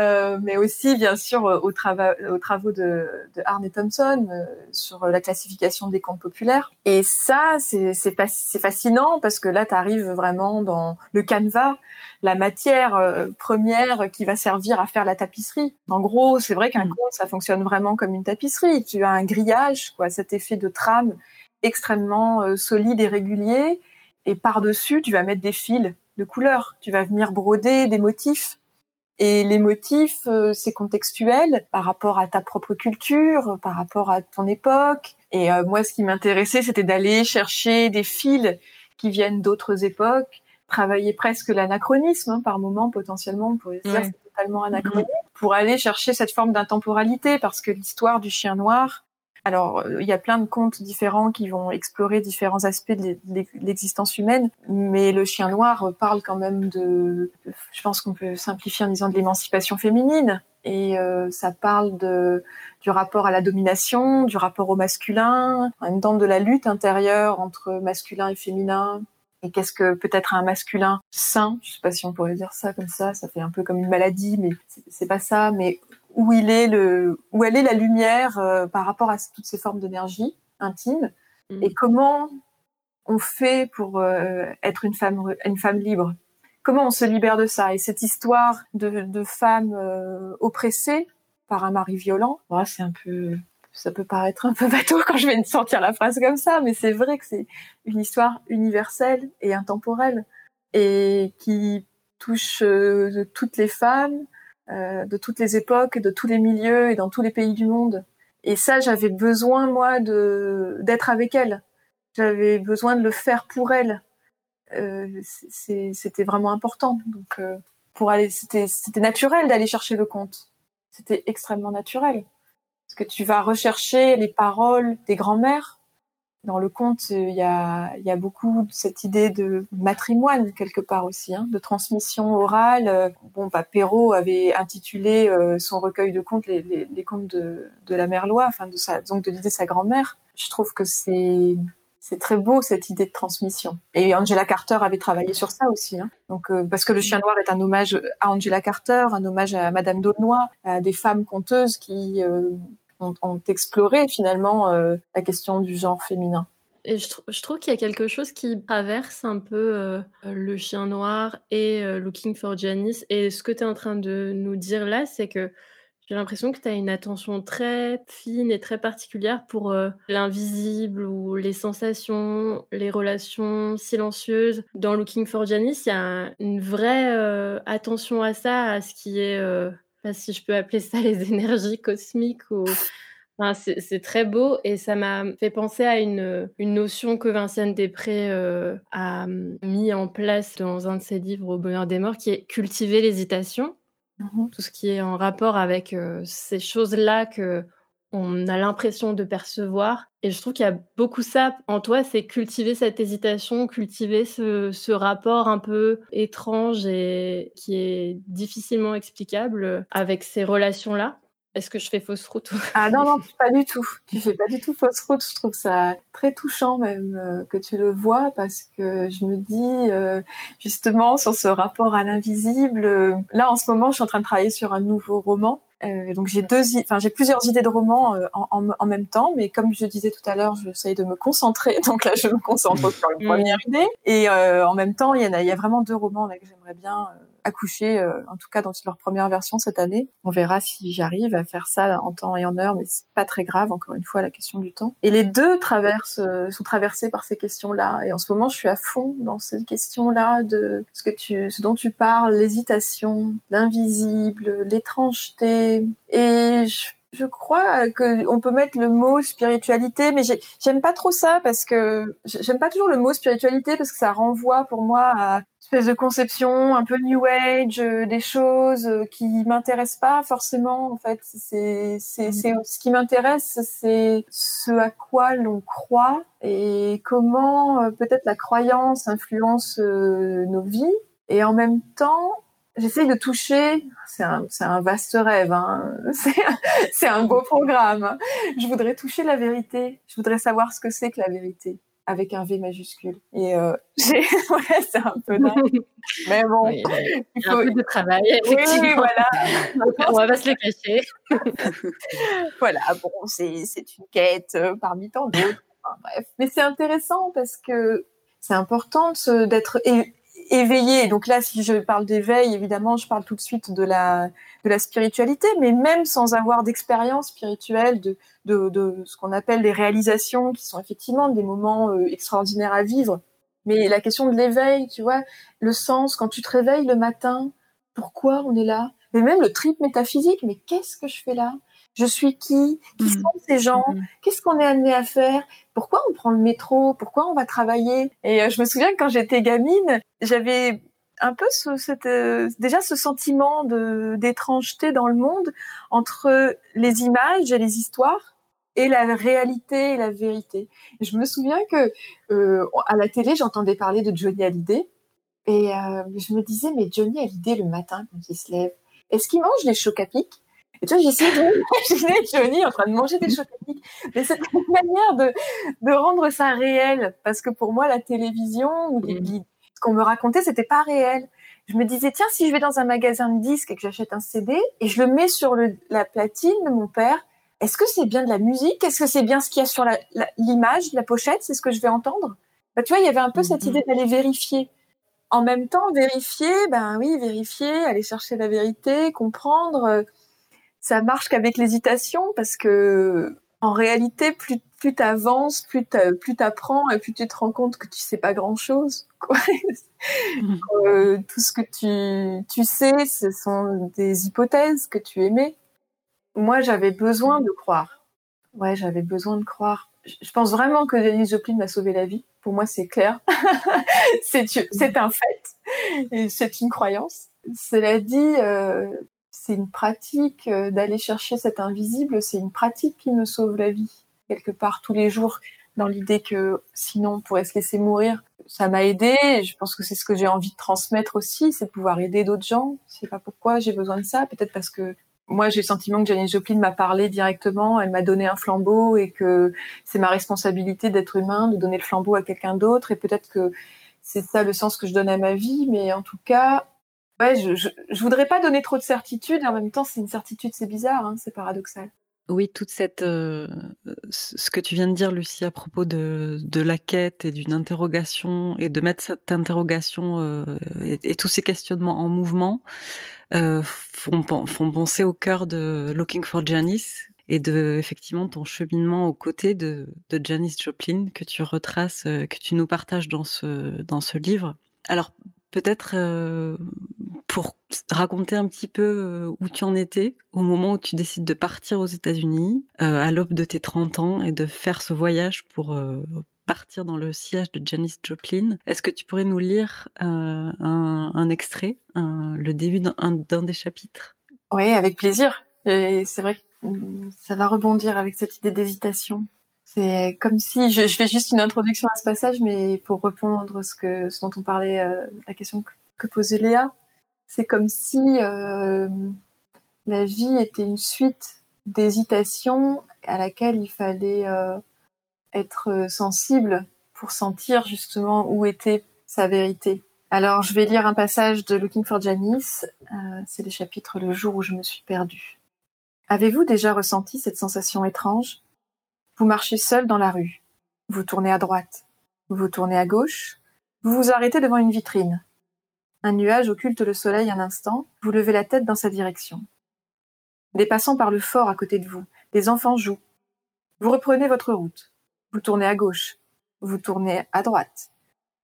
[0.00, 5.20] euh, mais aussi bien sûr aux, aux travaux de, de Arne Thompson euh, sur la
[5.20, 6.72] classification des contes populaires.
[6.86, 11.76] Et ça c'est c'est fascinant parce que là tu arrives vraiment dans le canevas
[12.22, 15.74] la matière euh, première qui va servir à faire la tapisserie.
[15.88, 16.90] En gros, c'est vrai qu'un mm.
[16.90, 18.84] conte, ça fonctionne vraiment comme une tapisserie.
[18.84, 21.14] Tu as un grillage, quoi, cet effet de trame
[21.62, 23.80] extrêmement euh, solide et régulier.
[24.24, 26.76] Et par-dessus, tu vas mettre des fils de couleurs.
[26.80, 28.58] Tu vas venir broder des motifs.
[29.18, 34.20] Et les motifs, euh, c'est contextuel par rapport à ta propre culture, par rapport à
[34.20, 35.14] ton époque.
[35.32, 38.56] Et moi, ce qui m'intéressait, c'était d'aller chercher des fils
[38.96, 44.24] qui viennent d'autres époques travailler presque l'anachronisme hein, par moment potentiellement on pourrait dire c'est
[44.24, 45.06] totalement anachronique
[45.38, 49.04] pour aller chercher cette forme d'intemporalité parce que l'histoire du chien noir
[49.44, 53.16] alors euh, il y a plein de contes différents qui vont explorer différents aspects de
[53.54, 57.30] l'existence humaine mais le chien noir parle quand même de
[57.72, 62.42] je pense qu'on peut simplifier en disant de l'émancipation féminine et euh, ça parle de
[62.82, 66.66] du rapport à la domination, du rapport au masculin, en même temps de la lutte
[66.66, 69.02] intérieure entre masculin et féminin,
[69.46, 72.72] et qu'est-ce que peut-être un masculin sain, je sais pas si on pourrait dire ça
[72.72, 74.50] comme ça, ça fait un peu comme une maladie, mais
[74.88, 75.80] c'est pas ça, mais
[76.14, 79.58] où il est le, où elle est la lumière euh, par rapport à toutes ces
[79.58, 81.12] formes d'énergie intime,
[81.50, 81.62] mmh.
[81.62, 82.28] et comment
[83.04, 86.14] on fait pour euh, être une femme, une femme libre?
[86.64, 87.72] Comment on se libère de ça?
[87.72, 91.06] Et cette histoire de, de femmes euh, oppressées
[91.46, 93.38] par un mari violent, c'est un peu
[93.76, 96.74] ça peut paraître un peu bateau quand je vais sortir la phrase comme ça, mais
[96.74, 97.46] c'est vrai que c'est
[97.84, 100.24] une histoire universelle et intemporelle
[100.72, 101.86] et qui
[102.18, 104.24] touche euh, toutes les femmes,
[104.70, 107.66] euh, de toutes les époques, de tous les milieux et dans tous les pays du
[107.66, 108.04] monde.
[108.42, 111.62] Et ça, j'avais besoin moi de d'être avec elle.
[112.14, 114.02] J'avais besoin de le faire pour elle.
[114.72, 116.98] Euh, c'était vraiment important.
[117.06, 117.40] Donc
[117.94, 120.48] pour aller, c'était naturel d'aller chercher le conte.
[120.90, 122.24] C'était extrêmement naturel
[122.94, 125.80] que tu vas rechercher les paroles des grands-mères.
[126.44, 131.04] Dans le conte, il y a, y a beaucoup cette idée de matrimoine quelque part
[131.04, 133.12] aussi, hein, de transmission orale.
[133.34, 138.28] Bon, bah, Perrault avait intitulé euh, son recueil de contes les, contes de, la mère
[138.28, 138.68] Loi, enfin
[139.08, 140.18] donc de l'idée de sa grand-mère.
[140.36, 141.56] Je trouve que c'est
[142.08, 143.80] c'est très beau cette idée de transmission.
[143.92, 145.98] Et Angela Carter avait travaillé sur ça aussi.
[145.98, 146.08] Hein.
[146.28, 149.54] Donc, euh, parce que le chien noir est un hommage à Angela Carter, un hommage
[149.54, 152.50] à Madame d'Aulnoy, à des femmes conteuses qui euh,
[153.00, 156.46] ont, exploré finalement euh, la question du genre féminin.
[156.84, 161.36] Et je, trouve qu'il y a quelque chose qui traverse un peu le chien noir
[161.50, 163.04] et Looking for Janice.
[163.10, 165.50] Et ce que tu es en train de nous dire là, c'est que
[166.06, 171.04] j'ai l'impression que tu as une attention très fine et très particulière pour euh, l'invisible
[171.04, 174.64] ou les sensations, les relations silencieuses.
[174.74, 178.94] Dans Looking for Janice, il y a une vraie euh, attention à ça, à ce
[178.94, 179.70] qui est euh,
[180.12, 182.42] si je peux appeler ça les énergies cosmiques
[183.54, 188.30] c'est très beau et ça m'a fait penser à une, une notion que Vinciane Després
[188.30, 192.30] euh, a mis en place dans un de ses livres Au bonheur des morts qui
[192.30, 193.76] est cultiver l'hésitation.
[194.18, 197.64] Mmh Tout ce qui est en rapport avec euh, ces choses-là que
[198.12, 200.06] on a l'impression de percevoir.
[200.22, 204.24] Et je trouve qu'il y a beaucoup ça en toi, c'est cultiver cette hésitation, cultiver
[204.24, 211.18] ce, ce, rapport un peu étrange et qui est difficilement explicable avec ces relations-là.
[211.56, 213.88] Est-ce que je fais fausse route Ah non, non, pas du tout.
[214.06, 215.24] Tu fais pas du tout fausse route.
[215.26, 219.38] Je trouve ça très touchant même euh, que tu le vois parce que je me
[219.38, 220.20] dis euh,
[220.58, 222.84] justement sur ce rapport à l'invisible.
[222.84, 225.62] Euh, là, en ce moment, je suis en train de travailler sur un nouveau roman
[225.84, 229.06] Euh, donc j'ai deux, enfin j'ai plusieurs idées de romans euh, en, en, en, même
[229.06, 231.76] temps, mais comme je disais tout à l'heure, j'essaye de me concentrer.
[231.86, 233.86] Donc là, je me concentre sur une première idée.
[234.06, 236.38] Et euh, en même temps, il y, a, il y a vraiment deux romans là
[236.38, 240.08] que j'aimerais bien euh, accoucher, euh, en tout cas dans leur première version cette année.
[240.24, 243.24] On verra si j'arrive à faire ça en temps et en heure, mais c'est pas
[243.24, 243.72] très grave.
[243.72, 244.94] Encore une fois, la question du temps.
[245.02, 248.00] Et les deux traversent, euh, sont traversés par ces questions-là.
[248.04, 251.50] Et en ce moment, je suis à fond dans ces questions-là de ce que tu,
[251.50, 255.86] ce dont tu parles, l'hésitation, l'invisible, l'étrangeté.
[256.10, 260.22] Et je je crois que on peut mettre le mot spiritualité, mais
[260.60, 264.12] j'aime pas trop ça parce que j'aime pas toujours le mot spiritualité parce que ça
[264.12, 269.04] renvoie pour moi à espèce de conception un peu new age euh, des choses euh,
[269.04, 272.62] qui m'intéressent pas forcément en fait c'est c'est mm.
[272.64, 279.08] ce qui m'intéresse c'est ce à quoi l'on croit et comment euh, peut-être la croyance
[279.08, 280.94] influence nos vies
[281.28, 282.30] et en même temps
[282.76, 285.96] j'essaye de toucher c'est un, vaste rêve hein.
[286.12, 286.36] c'est
[286.92, 288.18] c'est un beau programme
[288.56, 292.32] je voudrais toucher la vérité je voudrais savoir ce que c'est que la vérité avec
[292.32, 293.18] un V majuscule.
[293.32, 295.80] Et euh, ouais, c'est un peu dingue.
[296.28, 296.86] Mais bon, il
[297.46, 298.22] a un peu de travail.
[298.24, 298.82] Effectivement.
[298.82, 300.08] Oui, voilà.
[300.08, 301.00] On va pas se le cacher.
[302.60, 303.64] voilà, bon, c'est
[303.98, 305.64] une quête euh, parmi tant d'autres.
[305.82, 308.06] Enfin, bref, mais c'est intéressant parce que
[308.40, 309.12] c'est important
[309.46, 309.80] d'être
[310.50, 311.08] éveillé.
[311.08, 314.30] Donc là, si je parle d'éveil, évidemment, je parle tout de suite de la
[314.64, 318.16] de la spiritualité, mais même sans avoir d'expérience spirituelle, de,
[318.46, 322.82] de, de, ce qu'on appelle les réalisations, qui sont effectivement des moments euh, extraordinaires à
[322.82, 323.20] vivre.
[323.64, 325.22] Mais la question de l'éveil, tu vois,
[325.60, 327.52] le sens, quand tu te réveilles le matin,
[327.94, 328.90] pourquoi on est là?
[329.12, 331.54] Mais même le trip métaphysique, mais qu'est-ce que je fais là?
[331.96, 332.80] Je suis qui?
[332.98, 333.08] Qui mmh.
[333.08, 333.84] sont ces gens?
[333.88, 334.00] Mmh.
[334.22, 335.42] Qu'est-ce qu'on est amené à faire?
[335.74, 336.94] Pourquoi on prend le métro?
[336.94, 338.12] Pourquoi on va travailler?
[338.22, 340.82] Et euh, je me souviens que quand j'étais gamine, j'avais
[341.20, 345.52] un peu ce, cette, euh, déjà ce sentiment de d'étrangeté dans le monde
[345.90, 348.36] entre les images et les histoires
[348.76, 350.68] et la réalité et la vérité.
[351.00, 351.90] je me souviens que
[352.30, 354.86] euh, à la télé, j'entendais parler de Johnny Hallyday
[355.46, 358.72] et euh, je me disais mais Johnny Hallyday le matin quand il se lève,
[359.10, 360.42] est-ce qu'il mange des chocs à pic?
[360.82, 363.28] Et tu vois, j'essayais d'imaginer Johnny en train de manger des
[363.66, 363.82] pic.
[364.14, 365.32] Mais c'est une manière de,
[365.82, 367.14] de rendre ça réel.
[367.24, 369.44] Parce que pour moi, la télévision ou les, mmh
[369.76, 371.28] ce qu'on me racontait, c'était pas réel.
[371.66, 374.14] Je me disais, tiens, si je vais dans un magasin de disques et que j'achète
[374.14, 377.26] un CD et je le mets sur le, la platine de mon père,
[377.60, 378.82] est-ce que c'est bien de la musique?
[378.84, 379.84] Est-ce que c'est bien ce qu'il y a sur
[380.38, 381.42] l'image, la, la, pochette?
[381.42, 382.36] C'est ce que je vais entendre?
[382.74, 383.70] Bah, Tu vois, il y avait un peu cette mhm.
[383.70, 384.70] idée d'aller vérifier.
[385.30, 390.04] En même temps, vérifier, ben oui, vérifier, aller chercher la vérité, comprendre.
[390.86, 395.84] Ça marche qu'avec l'hésitation parce que en réalité, plus plus t'avances, plus
[396.20, 399.08] plus t'apprends et plus tu te rends compte que tu sais pas grand chose.
[399.18, 399.36] Quoi.
[400.40, 400.56] Mmh.
[400.86, 405.56] euh, tout ce que tu tu sais, ce sont des hypothèses que tu aimais.
[406.36, 408.06] Moi, j'avais besoin de croire.
[408.54, 409.90] Ouais, j'avais besoin de croire.
[410.04, 412.24] Je pense vraiment que Denis Joplin m'a sauvé la vie.
[412.42, 413.18] Pour moi, c'est clair.
[414.22, 416.28] c'est c'est un fait.
[416.28, 417.26] C'est une croyance.
[417.56, 418.88] Cela dit, euh,
[419.46, 422.20] c'est une pratique euh, d'aller chercher cet invisible.
[422.20, 423.92] C'est une pratique qui me sauve la vie
[424.28, 425.38] quelque part tous les jours
[425.76, 428.24] dans l'idée que sinon on pourrait se laisser mourir.
[428.48, 429.14] Ça m'a aidé.
[429.44, 432.24] je pense que c'est ce que j'ai envie de transmettre aussi, c'est de pouvoir aider
[432.24, 432.76] d'autres gens.
[432.88, 434.26] Je sais pas pourquoi j'ai besoin de ça.
[434.26, 434.96] Peut-être parce que
[435.28, 438.96] moi j'ai le sentiment que Janis Joplin m'a parlé directement, elle m'a donné un flambeau
[438.96, 439.52] et que
[439.84, 442.90] c'est ma responsabilité d'être humain, de donner le flambeau à quelqu'un d'autre.
[442.90, 443.52] Et peut-être que
[444.02, 445.68] c'est ça le sens que je donne à ma vie.
[445.70, 446.66] Mais en tout cas,
[447.20, 449.42] ouais, je, je, voudrais pas donner trop de certitude.
[449.42, 451.90] Et en même temps, c'est une certitude, c'est bizarre, hein, c'est paradoxal.
[452.28, 453.46] Oui, toute cette, euh,
[454.10, 457.52] ce que tu viens de dire, Lucie, à propos de, de la quête et d'une
[457.52, 462.62] interrogation, et de mettre cette interrogation euh, et, tous ces questionnements en mouvement,
[463.32, 469.06] euh, font, font penser au cœur de Looking for Janice et de effectivement ton cheminement
[469.06, 473.82] aux côtés de, de Janice Joplin que tu retraces, que tu nous partages dans ce
[473.82, 474.56] dans ce livre.
[474.88, 475.12] Alors
[475.50, 476.56] peut-être euh,
[477.26, 477.56] pour
[477.90, 481.34] raconter un petit peu euh, où tu en étais au moment où tu décides de
[481.34, 485.44] partir aux États-Unis euh, à l'aube de tes 30 ans et de faire ce voyage
[485.48, 485.78] pour
[486.46, 488.58] partir dans le sillage de Janis Joplin.
[488.66, 494.16] Est-ce que tu pourrais nous lire un, extrait, le début d'un des chapitres?
[494.52, 495.44] Oui, avec plaisir.
[495.64, 496.38] C'est vrai
[497.18, 499.26] ça va rebondir avec cette idée d'hésitation.
[499.76, 504.08] C'est comme si je, fais juste une introduction à ce passage, mais pour répondre que
[504.08, 506.72] ce dont on parlait, euh, la question que, que, posait Léa,
[507.26, 508.88] c'est comme si euh,
[509.86, 514.58] la vie était une suite d'hésitations à laquelle il fallait euh,
[515.34, 516.64] être sensible
[516.94, 519.82] pour sentir justement où était sa vérité.
[520.10, 522.64] Alors, je vais lire un passage de Looking for Janice.
[522.92, 525.38] Euh, c'est le chapitre Le jour où je me suis perdue.
[526.08, 528.40] Avez-vous déjà ressenti cette sensation étrange?
[529.18, 530.42] Vous marchez seul dans la rue.
[530.90, 531.86] Vous tournez à droite.
[532.28, 533.40] Vous tournez à gauche.
[533.82, 535.24] Vous vous arrêtez devant une vitrine.
[536.02, 537.86] Un nuage occulte le soleil un instant.
[538.02, 539.40] Vous levez la tête dans sa direction.
[540.52, 542.04] Des passants parlent fort à côté de vous.
[542.32, 543.00] Des enfants jouent.
[543.80, 544.92] Vous reprenez votre route.
[545.32, 546.18] Vous tournez à gauche.
[546.60, 547.90] Vous tournez à droite.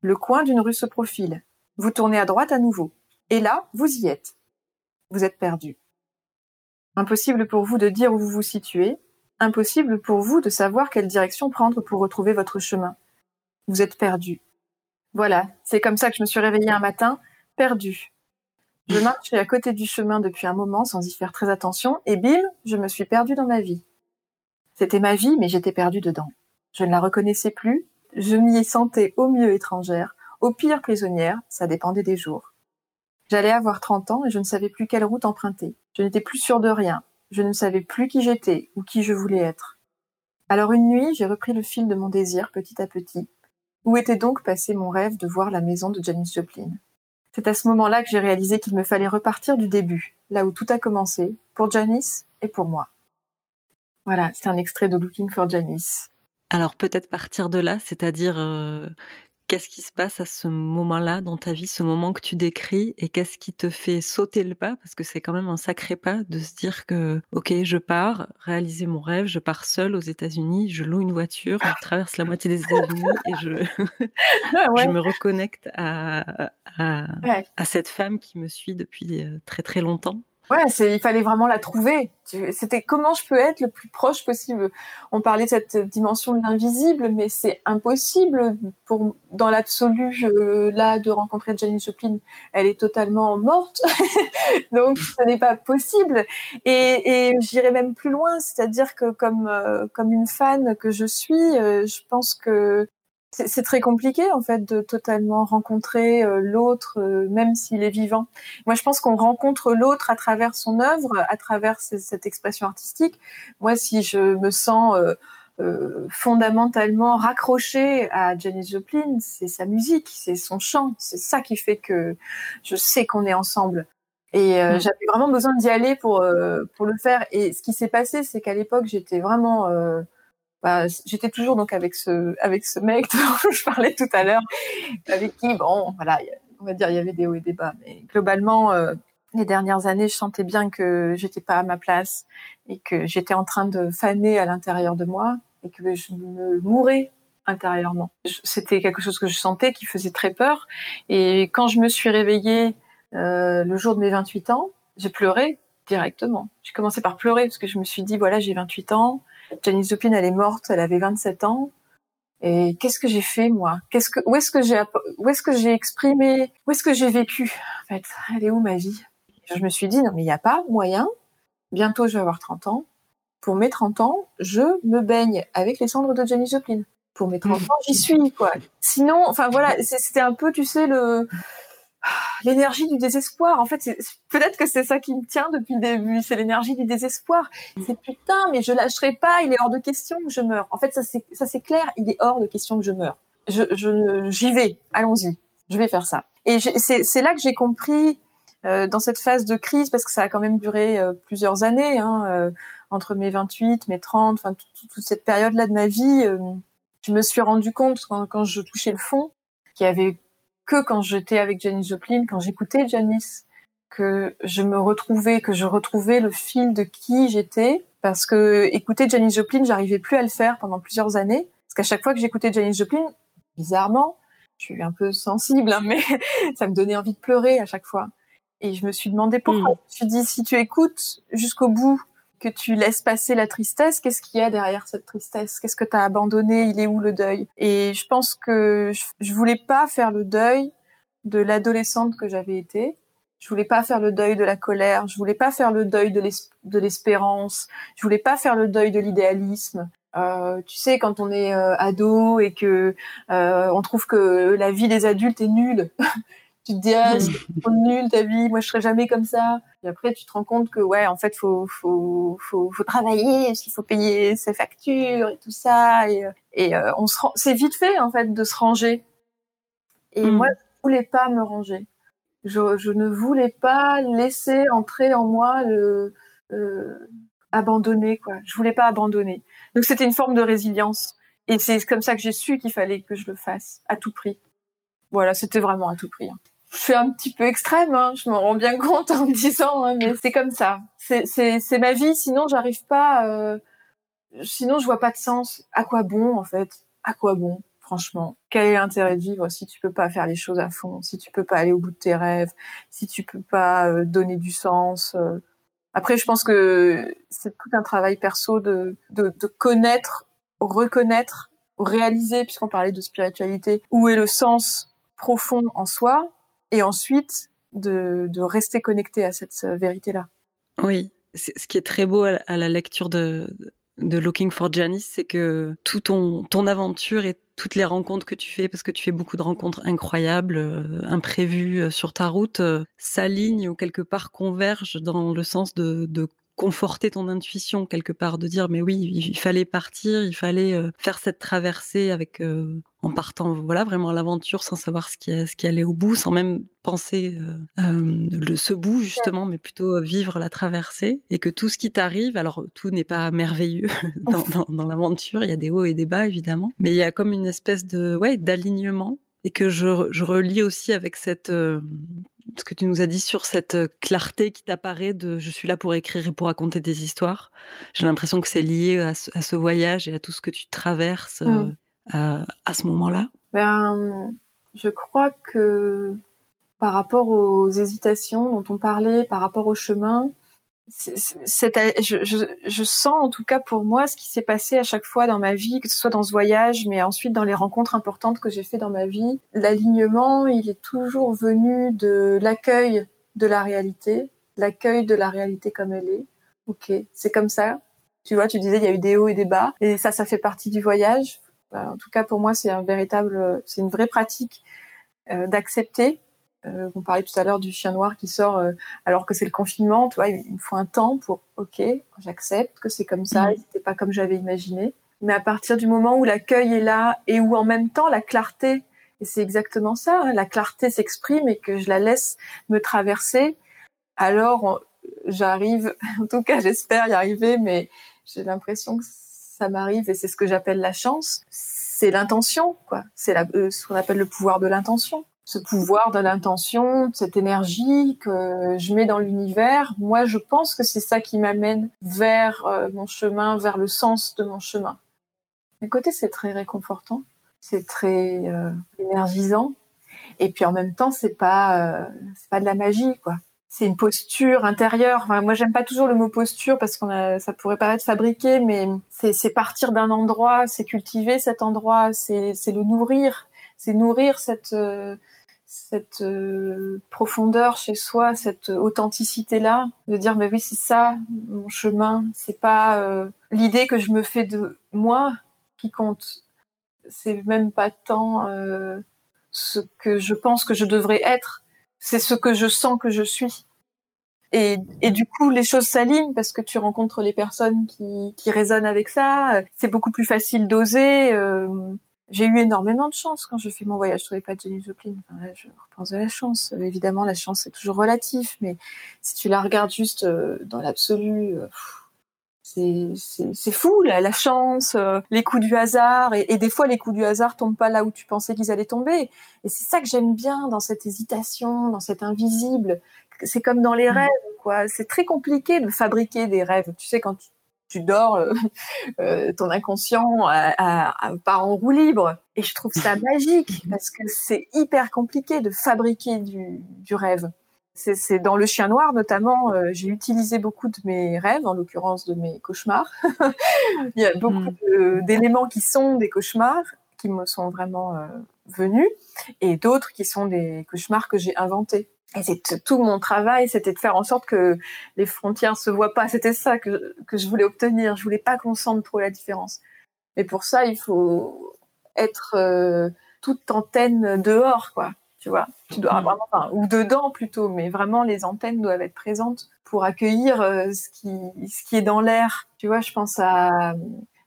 [0.01, 1.43] Le coin d'une rue se profile.
[1.77, 2.93] Vous tournez à droite à nouveau.
[3.29, 4.37] Et là, vous y êtes.
[5.11, 5.77] Vous êtes perdu.
[6.97, 8.99] Impossible pour vous de dire où vous vous situez.
[9.43, 12.95] Impossible pour vous de savoir quelle direction prendre pour retrouver votre chemin.
[13.67, 14.41] Vous êtes perdu.
[15.15, 17.19] Voilà, c'est comme ça que je me suis réveillée un matin,
[17.57, 18.13] perdu.
[18.89, 22.17] Je marchais à côté du chemin depuis un moment sans y faire très attention, et
[22.17, 23.83] bim, je me suis perdue dans ma vie.
[24.75, 26.31] C'était ma vie, mais j'étais perdue dedans.
[26.71, 31.67] Je ne la reconnaissais plus, je m'y sentais au mieux étrangère, au pire prisonnière, ça
[31.67, 32.55] dépendait des jours.
[33.29, 35.75] J'allais avoir 30 ans et je ne savais plus quelle route emprunter.
[35.95, 37.03] Je n'étais plus sûre de rien.
[37.33, 39.79] Je ne savais plus qui j'étais ou qui je voulais être.
[40.51, 43.27] Alors une nuit, j'ai repris le fil de mon désir petit à petit.
[43.87, 46.71] Où était donc passé mon rêve de voir la maison de Janis Joplin?
[47.35, 50.53] C'est à ce moment-là que j'ai réalisé qu'il me fallait repartir du début, là où
[50.53, 52.91] tout a commencé, pour Janice et pour moi.
[54.05, 56.11] Voilà, c'est un extrait de Looking for Janice.
[56.51, 58.91] Alors peut-être partir de là, c'est-à-dire euh,
[59.53, 62.95] qu'est-ce qui se passe à ce moment-là dans ta vie, ce moment que tu décris,
[62.97, 65.95] et qu'est-ce qui te fait sauter le pas, parce que c'est quand même un sacré
[65.95, 70.01] pas de se dire que, ok, je pars, réaliser mon rêve, je pars seule aux
[70.01, 73.51] États-Unis, je loue une voiture, je traverse la moitié des États-Unis et je,
[74.79, 77.07] je me reconnecte à, à,
[77.59, 80.23] à cette femme qui me suit depuis euh, très très longtemps.
[80.51, 82.11] Ouais, c'est, il fallait vraiment la trouver.
[82.25, 84.71] C'était comment je peux être le plus proche possible.
[85.11, 90.27] On parlait de cette dimension de l'invisible, mais c'est impossible pour, dans l'absolu,
[90.75, 92.19] là, de rencontrer Jenny Joplin.
[92.53, 93.81] Elle est totalement morte.
[94.73, 96.27] Donc, ce n'est pas possible.
[96.65, 98.39] Et, et j'irais même plus loin.
[98.41, 102.89] C'est-à-dire que comme, euh, comme une fan que je suis, euh, je pense que
[103.33, 108.27] c'est très compliqué en fait de totalement rencontrer euh, l'autre, euh, même s'il est vivant.
[108.67, 113.19] Moi, je pense qu'on rencontre l'autre à travers son œuvre, à travers cette expression artistique.
[113.61, 114.97] Moi, si je me sens
[115.61, 121.57] euh, fondamentalement raccrochée à Janis Joplin, c'est sa musique, c'est son chant, c'est ça qui
[121.57, 122.17] fait que
[122.63, 123.87] je sais qu'on est ensemble.
[124.35, 124.81] Et mm.
[124.81, 126.25] j'avais vraiment besoin d'y aller pour
[126.77, 127.25] pour le faire.
[127.33, 129.69] Et ce qui s'est passé, c'est qu'à l'époque, j'étais vraiment
[130.63, 134.43] bah, j'étais toujours donc avec ce avec ce mec dont je parlais tout à l'heure,
[135.09, 136.19] avec qui bon voilà,
[136.61, 138.95] on va dire il y avait des hauts et des bas, mais globalement euh,
[139.35, 142.27] les dernières années, je sentais bien que j'étais pas à ma place
[142.69, 146.61] et que j'étais en train de faner à l'intérieur de moi et que je me
[146.61, 147.11] mourais
[147.47, 148.11] intérieurement.
[148.45, 150.69] C'était quelque chose que je sentais qui faisait très peur.
[151.09, 152.75] Et quand je me suis réveillée
[153.15, 156.49] euh, le jour de mes 28 ans, j'ai pleuré directement.
[156.63, 159.23] J'ai commencé par pleurer parce que je me suis dit voilà j'ai 28 ans,
[159.63, 161.71] Janice Joplin, elle est morte, elle avait 27 ans.
[162.43, 163.79] Et qu'est-ce que j'ai fait moi?
[163.91, 164.83] Qu'est-ce que où est-ce que j'ai
[165.19, 167.53] où est-ce que j'ai exprimé Où est-ce que j'ai vécu
[167.85, 168.03] En fait,
[168.37, 169.01] elle est où ma vie?
[169.55, 171.09] Je me suis dit non mais il n'y a pas moyen.
[171.71, 172.85] Bientôt je vais avoir 30 ans.
[173.41, 176.83] Pour mes 30 ans, je me baigne avec les cendres de Janice Joplin.
[177.15, 178.53] Pour mes 30 ans, j'y suis quoi.
[178.81, 181.29] Sinon, enfin voilà, c'était un peu tu sais le
[182.45, 183.61] l'énergie du désespoir.
[183.61, 183.83] En fait,
[184.29, 186.23] peut-être que c'est ça qui me tient depuis le début.
[186.23, 187.51] C'est l'énergie du désespoir.
[187.87, 189.43] C'est putain, mais je lâcherai pas.
[189.45, 190.67] Il est hors de question que je meure.
[190.71, 191.91] En fait, ça c'est ça c'est clair.
[191.97, 193.17] Il est hors de question que je meure.
[193.49, 194.79] Je je j'y vais.
[194.93, 195.39] Allons-y.
[195.71, 196.25] Je vais faire ça.
[196.45, 198.19] Et c'est là que j'ai compris
[198.65, 201.63] euh, dans cette phase de crise parce que ça a quand même duré euh, plusieurs
[201.63, 202.51] années hein, euh,
[202.91, 206.25] entre mes 28, mes 30, enfin toute cette période là de ma vie.
[207.05, 209.31] Je me suis rendu compte quand, quand je touchais le fond
[209.75, 210.19] qu'il y avait
[210.73, 213.45] que quand j'étais avec Janis Joplin, quand j'écoutais Janis,
[213.91, 217.85] que je me retrouvais, que je retrouvais le fil de qui j'étais.
[218.01, 221.47] Parce que écouter Janis Joplin, j'arrivais plus à le faire pendant plusieurs années.
[221.67, 223.05] Parce qu'à chaque fois que j'écoutais Janis Joplin,
[223.59, 224.17] bizarrement,
[224.57, 226.01] je suis un peu sensible, hein, mais
[226.57, 228.09] ça me donnait envie de pleurer à chaque fois.
[228.63, 229.75] Et je me suis demandé pourquoi.
[229.75, 229.79] Hmm.
[229.91, 232.01] Je me suis dit, si tu écoutes jusqu'au bout
[232.43, 235.61] que tu laisses passer la tristesse, qu'est-ce qu'il y a derrière cette tristesse?
[235.61, 236.65] Qu'est-ce que tu as abandonné?
[236.65, 237.47] Il est où le deuil?
[237.57, 238.91] Et je pense que
[239.21, 240.73] je, voulais pas faire le deuil
[241.25, 242.97] de l'adolescente que j'avais été.
[243.39, 245.07] Je voulais pas faire le deuil de la colère.
[245.07, 247.69] Je voulais pas faire le deuil de l'espérance.
[247.97, 249.89] Je voulais pas faire le deuil de l'idéalisme.
[250.17, 252.95] Euh, tu sais, quand on est euh, ado et que
[253.31, 255.91] euh, on trouve que la vie des adultes est nulle,
[256.65, 259.61] tu te dis ah c'est trop nul ta vie moi je serai jamais comme ça
[259.83, 263.47] et après tu te rends compte que ouais en fait faut faut faut, faut travailler
[263.47, 267.55] parce qu'il faut payer ses factures et tout ça et, et euh, on se c'est
[267.55, 269.05] vite fait en fait de se ranger
[270.13, 270.31] et mm.
[270.31, 271.87] moi je voulais pas me ranger
[272.45, 276.15] je, je ne voulais pas laisser entrer en moi le
[276.53, 277.09] euh,
[277.53, 278.39] abandonner, quoi.
[278.45, 279.43] Je voulais pas abandonner.
[279.75, 281.17] Donc c'était une forme de résilience.
[281.49, 284.13] Et c'est comme ça que j'ai su qu'il fallait que je le fasse à tout
[284.13, 284.39] prix.
[285.11, 286.31] Voilà, c'était vraiment à tout prix.
[286.31, 286.39] Hein.
[286.73, 289.85] Je suis un petit peu extrême, hein, je m'en rends bien compte en me disant,
[289.85, 290.81] hein, mais c'est comme ça.
[290.99, 293.27] C'est ma vie, sinon j'arrive pas.
[293.29, 293.59] Euh,
[294.43, 295.65] sinon je vois pas de sens.
[295.73, 296.71] À quoi bon en fait?
[297.05, 300.37] À quoi bon Franchement, quel est l'intérêt de vivre si tu peux pas faire les
[300.37, 302.51] choses à fond, si tu peux pas aller au bout de tes rêves,
[302.91, 305.43] si tu peux pas euh, donner du sens euh?
[305.95, 310.27] Après, je pense que c'est tout un travail perso de, de, de connaître,
[310.59, 316.31] reconnaître, réaliser, puisqu'on parlait de spiritualité, où est le sens profond en soi,
[316.73, 320.29] et ensuite de, rester connecté à cette vérité-là.
[320.83, 323.47] Oui, ce qui est très beau à la lecture de,
[323.99, 328.67] Looking for Janice, c'est que tout ton, aventure et toutes les rencontres que tu fais,
[328.67, 332.85] parce que tu fais beaucoup de rencontres incroyables, euh, imprévues euh, sur ta route, euh,
[332.97, 336.07] s'alignent ou quelque part convergent dans le sens de,
[336.57, 340.91] conforter ton intuition quelque part, de dire mais oui, il fallait partir, il fallait euh,
[340.99, 345.31] faire cette traversée avec euh, en partant voilà vraiment à l'aventure sans savoir ce qui,
[345.47, 347.37] ce qui allait au bout, sans même penser
[347.79, 351.91] euh, le, ce bout justement, mais plutôt vivre la traversée et que tout ce qui
[351.91, 353.89] t'arrive, alors tout n'est pas merveilleux
[354.21, 357.03] dans, dans l'aventure, il y a des hauts et des bas évidemment, mais il y
[357.03, 361.51] a comme une espèce de ouais d'alignement et que je, je relis aussi avec cette
[362.59, 365.77] ce que tu nous as dit sur cette clarté qui t'apparaît de je suis là
[365.77, 367.51] pour écrire et pour raconter des histoires.
[367.95, 371.43] J'ai l'impression que c'est lié à ce, voyage et à tout ce que tu traverses
[371.43, 371.75] mmh.
[372.11, 373.29] À, ce moment-là?
[373.53, 374.33] Ben,
[374.75, 376.15] je crois que
[376.79, 380.31] par rapport aux hésitations dont on parlait, par rapport au chemin,
[380.89, 381.13] je,
[382.01, 385.27] je, je, sens en tout cas pour moi ce qui s'est passé à chaque fois
[385.27, 388.41] dans ma vie, que ce soit dans ce voyage, mais ensuite dans les rencontres importantes
[388.41, 389.41] que j'ai fait dans ma vie.
[389.55, 395.93] L'alignement, il est toujours venu de l'accueil de la réalité, l'accueil de la réalité comme
[395.93, 396.27] elle est.
[396.67, 397.81] Ok, c'est comme ça.
[398.25, 400.13] Tu vois, tu disais il y a eu des hauts et des bas, et ça,
[400.13, 401.41] ça fait partie du voyage.
[401.73, 404.63] En tout cas, pour moi, c'est un véritable, c'est une vraie pratique
[405.31, 406.21] euh, d'accepter
[406.65, 408.73] euh, on parlait tout à l'heure du chien noir qui sort euh,
[409.05, 410.09] alors que c'est le confinement.
[410.09, 411.83] Tu vois, il me faut un temps pour, ok,
[412.19, 413.55] j'accepte que c'est comme ça, mmh.
[413.57, 414.95] c'était pas comme j'avais imaginé.
[415.21, 418.21] Mais à partir du moment où l'accueil est là et où en même temps la
[418.21, 418.83] clarté,
[419.21, 422.37] et c'est exactement ça, hein, la clarté s'exprime et que je la laisse
[422.69, 423.57] me traverser,
[424.17, 424.83] alors
[425.27, 427.91] j'arrive, en tout cas j'espère y arriver, mais
[428.25, 429.05] j'ai l'impression que
[429.63, 431.43] ça m'arrive et c'est ce que j'appelle la chance.
[431.51, 433.05] C'est l'intention, quoi.
[433.15, 438.17] C'est euh, ce qu'on appelle le pouvoir de l'intention ce pouvoir de l'intention, cette énergie
[438.21, 442.89] que je mets dans l'univers, moi je pense que c'est ça qui m'amène vers euh,
[442.95, 444.99] mon chemin, vers le sens de mon chemin.
[445.83, 447.23] D'un côté, c'est très réconfortant,
[447.61, 449.73] c'est très euh, énergisant,
[450.39, 453.35] et puis en même temps, c'est pas c'est pas de la magie, quoi.
[453.75, 455.29] C'est une posture intérieure.
[455.29, 458.87] Moi, j'aime pas toujours le mot posture parce qu'on a, ça pourrait paraître fabriqué, mais
[459.09, 463.49] c'est partir d'un endroit, c'est cultiver cet endroit, c'est le nourrir,
[463.79, 464.77] c'est nourrir cette
[465.73, 471.17] cette euh, profondeur chez soi, cette authenticité-là, de dire mais oui c'est ça
[471.49, 475.33] mon chemin, c'est pas euh, l'idée que je me fais de moi
[475.79, 476.43] qui compte,
[477.09, 479.01] c'est même pas tant euh,
[479.51, 481.62] ce que je pense que je devrais être,
[482.05, 483.65] c'est ce que je sens que je suis.
[484.51, 488.51] Et, et du coup, les choses s'alignent parce que tu rencontres les personnes qui, qui
[488.51, 489.63] résonnent avec ça.
[489.77, 491.33] C'est beaucoup plus facile d'oser.
[492.33, 494.81] J'ai eu énormément de chance quand je fais mon voyage sur les pas de Jenny
[494.81, 495.15] Joplin.
[495.39, 496.73] Là, je repense de la chance.
[496.73, 498.79] Euh, évidemment, la chance c'est toujours relatif, mais
[499.21, 501.67] si tu la regardes juste euh, dans l'absolu, euh,
[502.75, 504.97] c'est fou la, la chance,
[505.31, 508.05] les coups du hasard, et, et, des fois les coups du hasard tombent pas là
[508.05, 509.31] où tu pensais qu'ils allaient tomber.
[509.65, 513.01] Et c'est ça que j'aime bien dans cette hésitation, dans cet invisible.
[513.43, 514.15] C'est comme dans les mmh.
[514.15, 514.29] rêves,
[514.63, 514.89] quoi.
[514.89, 516.93] C'est très compliqué de fabriquer des rêves.
[516.99, 517.49] Tu sais quand tu
[517.93, 518.53] tu dors, euh,
[519.21, 520.49] euh, ton inconscient
[521.45, 522.39] part en roue libre.
[522.57, 527.51] Et je trouve ça magique parce que c'est hyper compliqué de fabriquer du, rêve.
[527.95, 532.27] C'est dans le chien noir notamment, euh, j'ai utilisé beaucoup de mes rêves, en l'occurrence
[532.27, 533.11] de mes cauchemars.
[534.17, 535.25] Il y a beaucoup mm.
[535.27, 536.85] d'éléments qui sont des cauchemars,
[537.19, 538.17] qui me sont vraiment
[538.67, 539.09] venus,
[539.61, 542.09] et d'autres qui sont des cauchemars que j'ai inventés.
[542.35, 544.79] Et c'est tout mon travail, c'était de faire en sorte que
[545.17, 546.29] les frontières se voient pas.
[546.29, 548.17] C'était ça que, que je voulais obtenir.
[548.17, 549.81] Je voulais pas qu'on sente trop la différence.
[550.37, 551.75] Mais pour ça, il faut
[552.17, 553.11] être euh,
[553.43, 555.13] toute antenne dehors, quoi.
[555.43, 556.25] Tu vois, tu dois mm.
[556.25, 560.93] vraiment, enfin, ou dedans plutôt, mais vraiment les antennes doivent être présentes pour accueillir euh,
[560.93, 562.69] ce qui, ce qui est dans l'air.
[562.79, 563.95] Tu vois, je pense à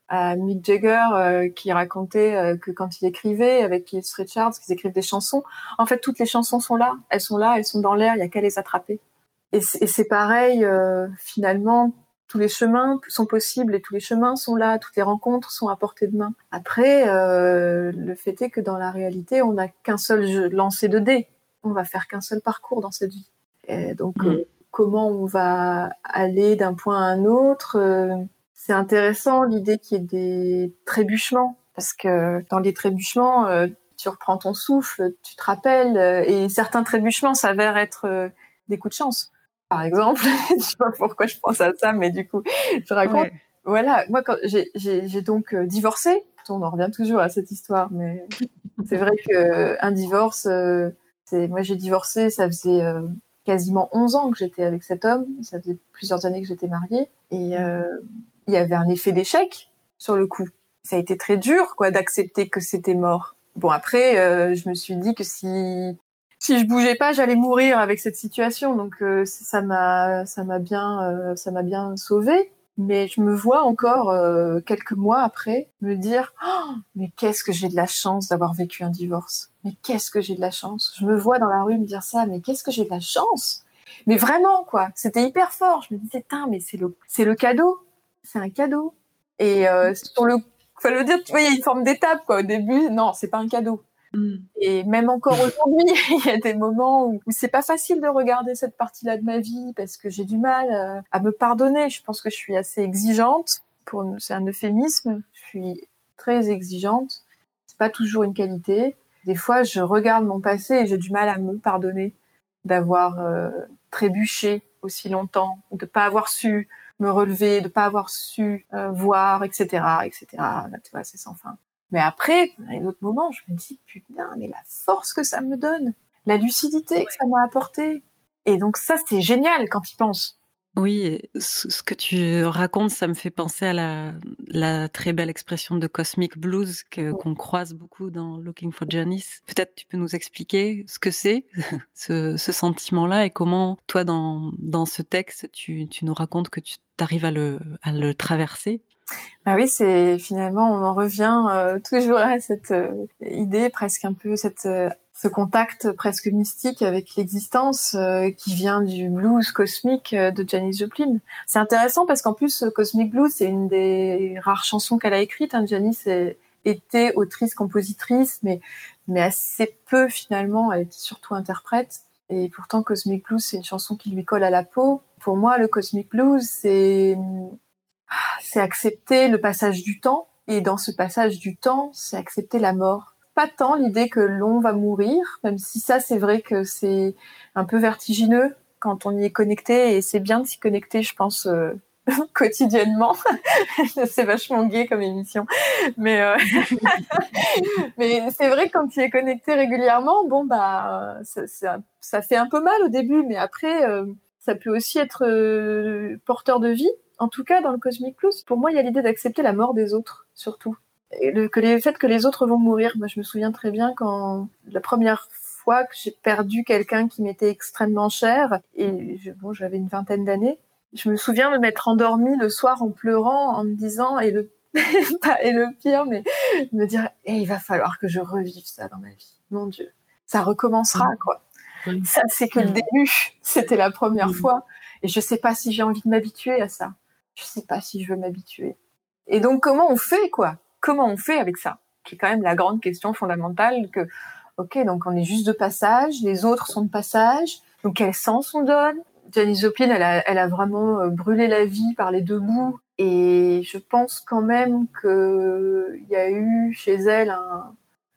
[0.07, 4.71] à Mick Jagger euh, qui racontait euh, que quand il écrivait avec Keith Richards, qu'ils
[4.73, 5.43] écrivent des chansons,
[5.79, 8.19] en fait toutes les chansons sont là, elles sont là, elles sont dans l'air, il
[8.19, 8.99] y a qu'à les attraper.
[9.51, 10.65] Et c'est pareil
[11.17, 11.91] finalement
[12.27, 15.67] tous les chemins sont possibles et tous les chemins sont là, toutes les rencontres sont
[15.67, 16.33] à portée de main.
[16.51, 20.87] Après, euh, le fait est que dans la réalité, on n'a qu'un seul jeu, lancer
[20.87, 21.27] de dés.
[21.63, 23.29] On va faire qu'un seul parcours dans cette vie.
[23.67, 24.27] Et donc, Mm.
[24.27, 28.15] euh, comment on va aller d'un point à un autre euh,
[28.53, 33.47] C'est intéressant l'idée qu'il y ait des trébuchements, parce que dans les trébuchements,
[33.95, 35.97] tu reprends ton souffle, tu te rappelles,
[36.27, 38.31] et certains trébuchements s'avèrent être
[38.67, 39.31] des coups de chance.
[39.75, 40.21] Par exemple,
[40.57, 42.41] je sais pas pourquoi je pense à ça, mais du coup,
[42.85, 43.23] je raconte.
[43.23, 43.33] Ouais.
[43.63, 44.69] Voilà, moi quand j'ai-
[45.21, 48.25] donc euh, divorcé, on en revient toujours à cette histoire, mais
[48.87, 50.89] c'est vrai que un divorce, euh,
[51.25, 53.01] c'est moi j'ai divorcé, ça faisait euh,
[53.43, 57.09] quasiment 11 ans que j'étais avec cet homme, ça faisait plusieurs années que j'étais mariée,
[57.31, 57.83] et euh,
[58.47, 60.47] il y avait un effet d'échec sur le coup.
[60.83, 63.35] Ça a été très dur, quoi, d'accepter que c'était mort.
[63.55, 65.97] Bon après, euh, je me suis dit que si
[66.45, 68.75] si je bougeais pas, j'allais mourir avec cette situation.
[68.75, 72.51] Donc euh, ça m'a ça m'a bien euh, ça m'a bien sauvée.
[72.77, 77.51] Mais je me vois encore euh, quelques mois après me dire Oh, mais qu'est-ce que
[77.51, 79.49] j'ai de la chance d'avoir vécu un divorce.
[79.63, 80.93] Mais qu'est-ce que j'ai de la chance.
[80.99, 82.27] Je me vois dans la rue me dire ça.
[82.27, 83.65] Mais qu'est-ce que j'ai de la chance.
[84.05, 84.89] Mais vraiment quoi.
[84.93, 85.83] C'était hyper fort.
[85.89, 87.79] Je me disais Tain, mais c'est le c'est le cadeau.
[88.23, 88.93] C'est un cadeau.
[89.39, 90.35] Et euh, sur le
[90.79, 92.39] faut le dire, tu vois, il y a une forme d'étape quoi.
[92.39, 93.81] Au début, non, c'est pas un cadeau.
[94.15, 94.37] Mm.
[94.61, 98.55] Et même encore aujourd'hui, il y a des moments où, c'est pas facile de regarder
[98.55, 101.89] cette partie-là de ma vie parce que j'ai du mal euh, à me pardonner.
[101.89, 103.61] Je pense que je suis assez exigeante.
[103.85, 105.21] Pour c'est un euphémisme.
[105.33, 105.87] Je suis
[106.17, 107.23] très exigeante.
[107.67, 108.95] C'est pas toujours une qualité.
[109.25, 112.13] Des fois, je regarde mon passé et j'ai du mal à me pardonner
[112.63, 113.49] d'avoir euh,
[113.91, 116.67] trébuché aussi longtemps, de pas avoir su
[116.99, 120.27] me relever, de pas avoir su euh, voir, etc., etc.
[120.83, 121.57] Tu vois, c'est sans fin.
[121.91, 125.41] Mais après, dans les autres moments, je me dis, putain, mais la force que ça
[125.41, 125.93] me donne,
[126.25, 128.03] la lucidité que ça m'a apporté.
[128.45, 130.39] Et donc ça, c'est génial quand tu penses.
[130.77, 134.11] Oui, ce que tu racontes, ça me fait penser à la,
[134.47, 139.41] la très belle expression de cosmic blues que- qu'on croise beaucoup dans Looking for Janice.
[139.47, 141.45] Peut-être tu peux nous expliquer ce que c'est,
[141.93, 146.59] ce, ce sentiment-là, et comment toi, dans, dans ce texte, tu, tu nous racontes que
[146.59, 148.81] tu arrives à le, à le traverser.
[149.45, 154.13] Ah oui, c'est finalement, on en revient euh, toujours à cette euh, idée, presque un
[154.13, 154.33] peu
[154.65, 157.95] euh, ce contact presque mystique avec l'existence
[158.37, 161.19] qui vient du blues cosmique de Janis Joplin.
[161.45, 165.55] C'est intéressant parce qu'en plus, Cosmic Blues, c'est une des rares chansons qu'elle a écrites.
[165.55, 165.65] Hein.
[165.65, 165.99] Janis
[166.65, 168.59] était autrice-compositrice, mais
[169.07, 170.73] mais assez peu finalement.
[170.73, 172.01] Elle était surtout interprète.
[172.29, 175.01] Et pourtant, Cosmic Blues, c'est une chanson qui lui colle à la peau.
[175.21, 177.15] Pour moi, le Cosmic Blues, c'est
[178.41, 180.27] c'est accepter le passage du temps.
[180.47, 183.15] Et dans ce passage du temps, c'est accepter la mort.
[183.33, 187.15] Pas tant l'idée que l'on va mourir, même si ça, c'est vrai que c'est
[187.55, 189.97] un peu vertigineux quand on y est connecté.
[189.97, 191.71] Et c'est bien de s'y connecter, je pense, euh,
[192.33, 193.15] quotidiennement.
[194.07, 195.47] c'est vachement gai comme émission.
[195.97, 196.37] Mais, euh,
[198.37, 202.61] c'est vrai que quand tu y es connecté régulièrement, bon, bah, ça, fait un peu
[202.61, 204.05] mal au début, mais après, euh,
[204.39, 205.25] ça peut aussi être
[206.25, 206.91] porteur de vie.
[207.17, 209.53] En tout cas, dans le Cosmic Plus, pour moi, il y a l'idée d'accepter la
[209.53, 210.77] mort des autres, surtout.
[211.21, 212.93] Et le, que les, le fait que les autres vont mourir.
[212.97, 217.21] Moi, je me souviens très bien quand la première fois que j'ai perdu quelqu'un qui
[217.21, 220.59] m'était extrêmement cher, et je, bon, j'avais une vingtaine d'années,
[220.93, 224.51] je me souviens de m'être endormie le soir en pleurant, en me disant, et le,
[224.73, 226.23] et le pire, mais
[226.71, 229.39] me dire, eh, il va falloir que je revive ça dans ma vie.
[229.51, 229.91] Mon Dieu.
[230.25, 231.41] Ça recommencera, quoi.
[232.03, 233.37] Ça, c'est que le début.
[233.41, 234.65] C'était la première fois.
[235.03, 236.93] Et je sais pas si j'ai envie de m'habituer à ça.
[237.35, 238.75] Je sais pas si je veux m'habituer.
[239.27, 240.57] Et donc, comment on fait, quoi?
[240.79, 241.79] Comment on fait avec ça?
[242.03, 244.07] Qui est quand même la grande question fondamentale que,
[244.57, 248.53] ok, donc on est juste de passage, les autres sont de passage, donc quel sens
[248.53, 248.97] on donne?
[249.31, 252.79] Janis Joplin, elle a, elle a vraiment euh, brûlé la vie par les deux bouts.
[252.97, 257.73] Et je pense quand même qu'il y a eu chez elle un,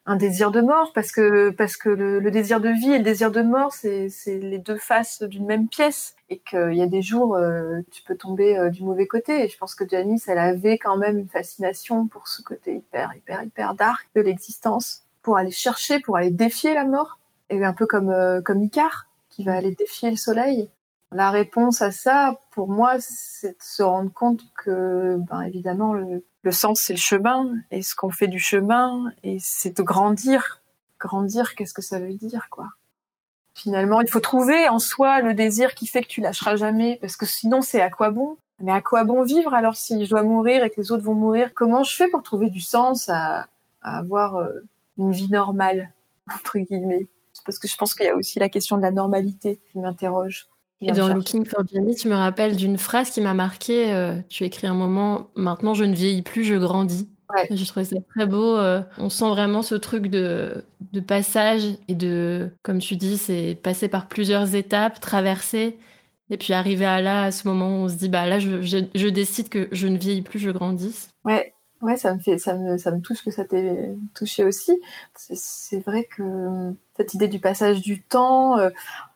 [0.08, 3.30] un désir de mort, parce que, parce que le, désir de vie et le désir
[3.30, 6.16] de mort, c'est les deux faces d'une même pièce.
[6.30, 9.44] Et qu'il y a des jours, euh, tu peux tomber euh, du mauvais côté.
[9.44, 13.12] Et je pense que Janice, elle avait quand même une fascination pour ce côté hyper,
[13.16, 17.18] hyper, hyper dark de l'existence, pour aller chercher, pour aller défier la mort.
[17.50, 20.70] Et un peu comme, euh, comme Icare, qui va aller défier le soleil.
[21.12, 26.22] La réponse à ça, pour moi, c'est de se rendre compte que, ben, évidemment, le,
[26.48, 30.62] le sens, c'est le chemin, et ce qu'on fait du chemin, et c'est de grandir?
[30.98, 32.70] Grandir, qu'est-ce que ça veut dire, quoi?
[33.54, 37.16] Finalement, il faut trouver en soi le désir qui fait que tu lâcheras jamais, parce
[37.16, 38.38] que sinon, c'est à quoi bon?
[38.60, 41.14] Mais à quoi bon vivre alors si je dois mourir et que les autres vont
[41.14, 41.52] mourir?
[41.54, 43.46] Comment je fais pour trouver du sens à,
[43.82, 44.48] à avoir euh,
[44.96, 45.92] une vie normale,
[46.34, 47.08] entre guillemets?
[47.44, 50.48] Parce que je pense qu'il y a aussi la question de la normalité qui m'interroge
[50.80, 53.92] Et dans Looking for Jenny, tu me rappelles d'une phrase qui m'a marqué.
[53.92, 57.08] Euh, tu écris un moment Maintenant, je ne vieillis plus, je grandis.
[57.34, 57.46] Ouais.
[57.50, 58.56] J'ai trouvé ça très beau.
[58.56, 63.58] Euh, on sent vraiment ce truc de, de passage et de, comme tu dis, c'est
[63.62, 65.78] passer par plusieurs étapes, traverser.
[66.30, 68.62] Et puis arriver à là, à ce moment où on se dit, bah là, je,
[68.62, 71.08] je, je décide que je ne vieillis plus, je grandisse.
[71.24, 74.78] Ouais, ouais, ça me fait, ça me, ça me touche que ça t'ait touché aussi.
[75.16, 78.70] C'est vrai que cette idée du passage du temps, euh,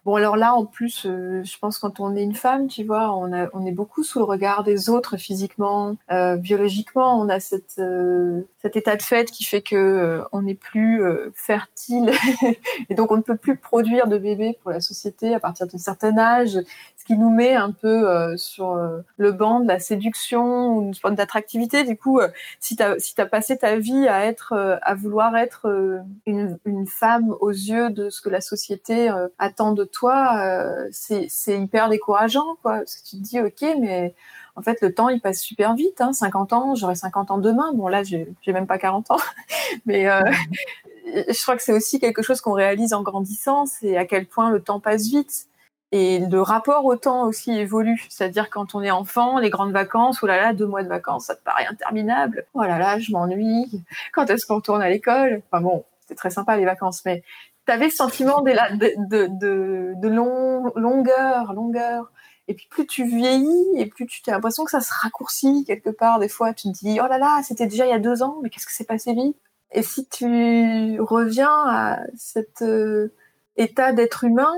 [0.05, 3.15] Bon, alors là, en plus, euh, je pense quand on est une femme, tu vois,
[3.15, 7.21] on, a, on est beaucoup sous le regard des autres physiquement, euh, biologiquement.
[7.21, 11.03] On a cette, euh, cet état de fait qui fait que on n'est plus
[11.35, 12.11] fertile
[12.91, 15.79] et donc on ne peut plus produire de bébés pour la société à partir d'un
[15.79, 16.59] certain âge,
[17.03, 18.79] ce qui nous met un peu sur
[19.17, 21.83] le banc de la séduction ou une forme d'attractivité.
[21.83, 22.21] Du coup,
[22.61, 26.87] si tu as, si as passé ta vie à être, à vouloir être une, une
[26.87, 32.57] femme aux yeux de ce que la société attend de toi, euh, c'est hyper décourageant,
[32.63, 32.79] quoi.
[32.79, 34.15] Parce que tu te dis, ok, mais
[34.57, 36.01] en fait, le temps, il passe super vite.
[36.01, 37.73] Hein, 50 ans, j'aurai 50 ans demain.
[37.75, 39.17] Bon, là, j'ai même pas 40 ans.
[39.87, 40.23] mais euh,
[41.07, 44.51] je crois que c'est aussi quelque chose qu'on réalise en grandissant, c'est à quel point
[44.51, 45.47] le temps passe vite.
[45.95, 48.07] Et le rapport au temps aussi évolue.
[48.09, 51.27] C'est-à-dire quand on est enfant, les grandes vacances, oh là là, deux mois de vacances,
[51.27, 52.47] ça te paraît interminable.
[52.55, 53.71] Oh là là, je m'ennuie.
[54.13, 55.43] Quand est-ce qu'on retourne à l'école?
[55.51, 57.23] Enfin bon, c'était très sympa les vacances, mais
[57.67, 58.53] tu avais le sentiment de,
[59.11, 62.11] de, de, de long, longueur, longueur.
[62.49, 65.91] Et puis plus tu vieillis et plus tu as l'impression que ça se raccourcit quelque
[65.91, 66.19] part.
[66.19, 68.39] Des fois, tu te dis oh là là, c'était déjà il y a deux ans,
[68.43, 69.37] mais qu'est-ce que c'est passé vite?
[69.73, 73.13] Et si tu reviens à cet euh,
[73.57, 74.55] état d'être humain,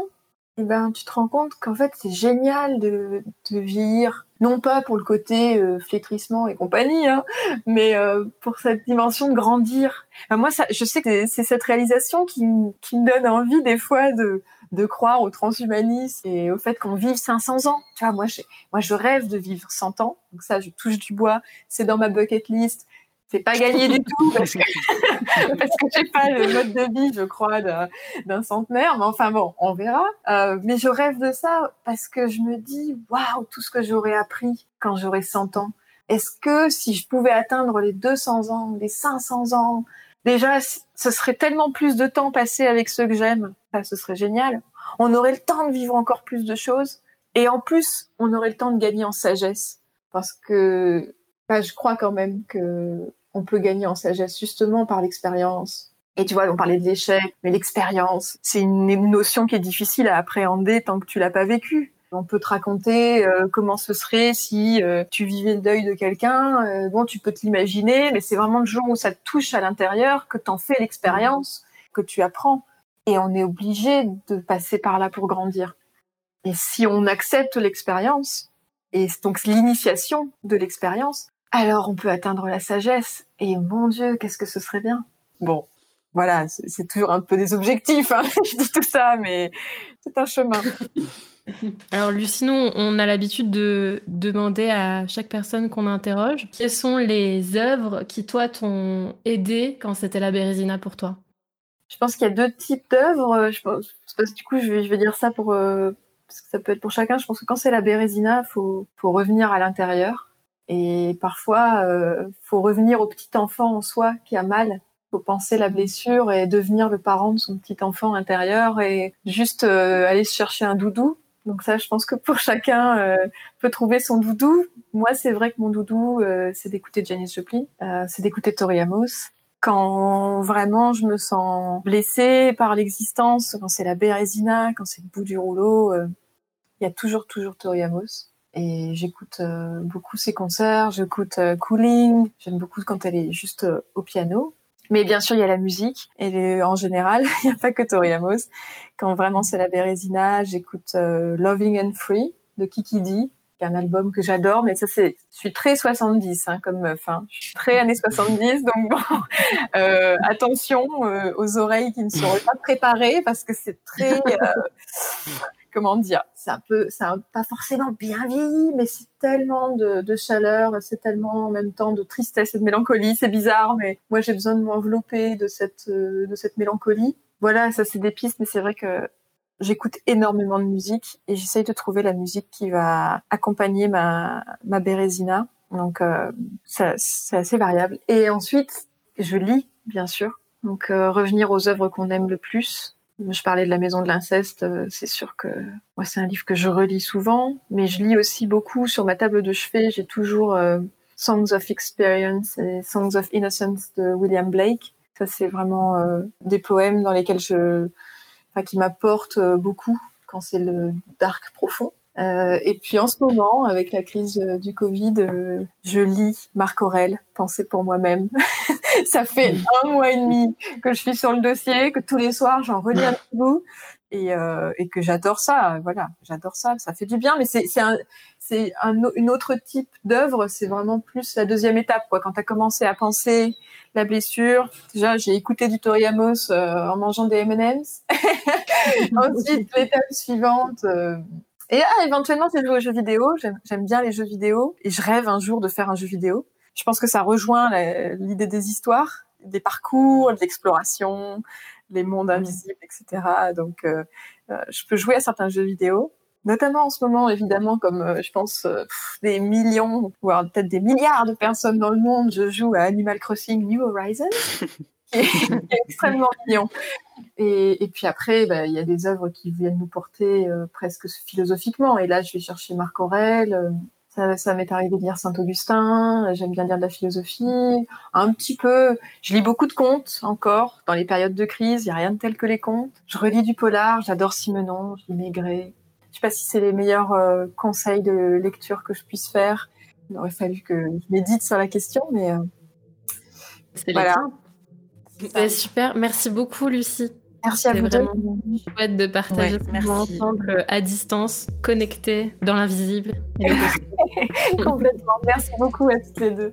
[0.57, 4.83] eh ben tu te rends compte qu'en fait c'est génial de, de vieillir non pas
[4.83, 7.25] pour le côté euh, flétrissement et compagnie, hein,
[7.67, 10.07] mais euh, pour cette dimension de grandir.
[10.31, 14.43] moi, ça, je sais que c'est cette réalisation qui, me donne envie des fois de,
[14.73, 17.81] de croire au transhumanisme et au fait qu'on vive 500 ans.
[17.97, 18.27] Tu vois, moi,
[18.73, 20.19] moi, je rêve de vivre 100 ans.
[20.33, 21.41] Donc ça, je touche du bois.
[21.69, 22.87] C'est dans ma bucket list
[23.29, 27.23] c'est pas gagné du tout parce que que j'ai pas le mode de vie, je
[27.23, 28.97] crois, d'un centenaire.
[28.99, 30.05] Mais enfin bon, on verra.
[30.29, 33.83] Euh, mais je rêve de ça parce que je me dis, waouh, tout ce que
[33.83, 35.73] j'aurais appris quand j'aurai 100 ans.
[36.09, 39.85] Est-ce que si je pouvais atteindre les 200 ans, les 500 ans,
[40.25, 43.55] déjà, ce serait tellement plus de temps passé avec ceux que j'aime.
[43.83, 44.61] ce serait génial.
[44.99, 47.01] On aurait le temps de vivre encore plus de choses.
[47.35, 49.81] Et en plus, on aurait le temps de gagner en sagesse.
[50.13, 51.15] Parce que
[51.49, 55.93] bah, je crois quand même que on peut gagner en sagesse justement par l'expérience.
[56.17, 60.07] Et tu vois, on parlait de l'échec, mais l'expérience, c'est une notion qui est difficile
[60.07, 61.93] à appréhender tant que tu l'as pas vécu.
[62.13, 65.95] On peut te raconter euh, comment ce serait si euh, tu vivais le deuil de
[65.95, 66.65] quelqu'un.
[66.65, 69.53] Euh, bon, tu peux te l'imaginer, mais c'est vraiment le jour où ça te touche
[69.53, 72.65] à l'intérieur que t'en fais l'expérience, que tu apprends.
[73.07, 75.75] Et on est obligé de passer par là pour grandir.
[76.45, 78.53] Et si on accepte l'expérience,
[78.93, 83.27] et donc l'initiation de l'expérience, alors on peut atteindre la sagesse.
[83.39, 85.05] Et mon Dieu, qu'est-ce que ce serait bien.
[85.41, 85.67] Bon,
[86.13, 89.51] voilà, c'est toujours un peu des objectifs, hein, je dis tout ça, mais
[90.01, 90.61] c'est un chemin.
[91.93, 97.57] Alors Lucie, on a l'habitude de demander à chaque personne qu'on interroge quelles sont les
[97.57, 101.19] œuvres qui, toi, t'ont aidé quand c'était la Bérésina pour toi?
[101.89, 103.51] Je pense qu'il y a deux types d'œuvres.
[103.51, 103.95] Je pense,
[104.35, 105.53] du coup, je vais, dire ça pour...
[105.53, 105.93] Euh,
[106.27, 107.19] parce que ça peut être pour chacun.
[107.19, 110.34] Je pense que quand c'est la Bérésina, il faut, faut revenir à l'intérieur
[110.69, 114.81] et parfois, euh, faut revenir au petit enfant en soi qui a mal.
[115.11, 119.65] Faut penser la blessure et devenir le parent de son petit enfant intérieur et juste
[119.65, 121.19] euh, aller chercher un doudou.
[121.47, 123.17] Donc ça, je pense que pour chacun euh,
[123.61, 124.65] peut trouver son doudou.
[124.95, 128.81] Moi, c'est vrai que mon doudou, euh, c'est d'écouter Janis Joplin, euh, c'est d'écouter Tori
[128.81, 129.31] Amos.
[129.61, 135.09] Quand vraiment je me sens blessée par l'existence, quand c'est la bérésina, quand c'est le
[135.09, 140.33] bout du rouleau, il y a toujours, toujours Tori Amos et j'écoute euh, beaucoup ses
[140.33, 144.55] concerts, j'écoute euh, Cooling, j'aime beaucoup quand elle est juste euh, au piano.
[144.91, 147.73] Mais bien sûr, il y a la musique et en général, il n'y a pas
[147.73, 148.49] que Tori Amos.
[148.97, 153.11] Quand vraiment c'est la Bérésina, j'écoute Loving and Free de Kiki D,
[153.59, 156.81] qui est un album que j'adore, mais ça c'est, je suis très 70 hein, comme
[156.81, 157.27] meuf, hein.
[157.31, 159.19] je suis très années 70, donc bon,
[160.29, 160.87] attention
[161.37, 164.21] aux oreilles qui ne seront pas préparées parce que c'est très
[165.75, 170.73] comment dire, c'est un peu, c'est pas forcément bien vieilli, mais c'est tellement de, chaleur,
[170.81, 173.17] c'est tellement en même temps de tristesse et de mélancolie.
[173.17, 177.17] C'est bizarre, mais moi j'ai besoin de m'envelopper de cette, euh, de cette mélancolie.
[177.41, 179.09] Voilà, ça c'est des pistes, mais c'est vrai que
[179.61, 184.81] j'écoute énormément de musique et j'essaye de trouver la musique qui va accompagner ma, ma
[184.81, 185.49] bérésina.
[185.73, 186.31] Donc euh,
[186.65, 187.99] c'est assez variable.
[188.09, 188.87] Et ensuite,
[189.19, 190.41] je lis, bien sûr.
[190.63, 194.09] Donc euh, revenir aux œuvres qu'on aime le plus Je parlais de la maison de
[194.09, 195.49] l'inceste, c'est sûr que
[195.97, 199.15] moi c'est un livre que je relis souvent, mais je lis aussi beaucoup sur ma
[199.15, 199.91] table de chevet.
[199.91, 200.59] J'ai toujours
[201.15, 204.95] Songs of Experience et Songs of Innocence de William Blake.
[205.17, 205.95] Ça c'est vraiment
[206.41, 207.87] des poèmes dans lesquels je,
[208.51, 211.93] enfin, qui m'apportent beaucoup quand c'est le dark profond.
[212.19, 216.49] Euh, et puis en ce moment, avec la crise euh, du Covid, euh, je lis
[216.55, 218.29] Marc Aurel, Penser pour moi-même.
[219.07, 222.33] ça fait un mois et demi que je suis sur le dossier, que tous les
[222.33, 223.65] soirs j'en relis un petit bout
[224.11, 224.31] et,
[224.79, 225.81] et que j'adore ça.
[225.83, 226.77] Voilà, j'adore ça.
[226.79, 227.97] Ça fait du bien, mais c'est un
[229.17, 230.47] une autre type d'œuvre.
[230.47, 232.05] C'est vraiment plus la deuxième étape.
[232.11, 233.57] Quand tu as commencé à penser
[233.97, 238.05] la blessure, déjà j'ai écouté du Tori Amos en mangeant des M&M's.
[239.17, 240.85] Ensuite, l'étape suivante
[241.71, 243.35] et ah, éventuellement, c'est jouer aux jeux vidéo.
[243.39, 246.47] J'aime bien les jeux vidéo et je rêve un jour de faire un jeu vidéo.
[246.75, 247.71] Je pense que ça rejoint
[248.19, 251.43] l'idée des histoires, des parcours, de l'exploration,
[251.91, 253.23] les mondes invisibles, etc.
[253.55, 254.05] Donc, euh,
[254.51, 256.13] euh, je peux jouer à certains jeux vidéo,
[256.45, 258.67] notamment en ce moment, évidemment, comme euh, je pense
[259.23, 263.19] des millions, voire peut-être des milliards de personnes dans le monde, je joue à Animal
[263.19, 264.29] Crossing New Horizons.
[265.13, 266.69] qui est extrêmement mignon.
[267.37, 271.07] Et, et, puis après, bah, il y a des œuvres qui viennent nous porter presque
[271.07, 271.99] philosophiquement.
[271.99, 273.73] Et là, je vais chercher Marc Aurèle.
[274.19, 276.33] Euh, ça, ça m'est arrivé de lire Saint-Augustin.
[276.35, 277.45] J'aime bien lire de la philosophie.
[278.13, 278.99] Un petit peu.
[279.23, 280.83] Je lis beaucoup de contes encore.
[280.87, 283.03] Dans les périodes de crise, il n'y a rien de tel que les contes.
[283.07, 284.03] Je relis du polar.
[284.03, 284.97] J'adore Simenon.
[284.97, 285.73] Je lis Maigret.
[286.11, 289.69] Je sais pas si c'est les meilleurs euh, conseils de lecture que je puisse faire.
[290.11, 292.33] Il aurait fallu que je médite sur la question, mais
[293.93, 294.17] voilà.
[295.19, 295.97] C'est super.
[295.97, 297.11] Merci beaucoup, Lucie.
[297.45, 297.87] Merci à vous.
[297.87, 298.39] vraiment
[298.77, 303.13] chouette de partager ouais, ensemble euh, à distance, connectés dans l'invisible.
[304.65, 305.13] Complètement.
[305.27, 306.53] Merci beaucoup à toutes les deux.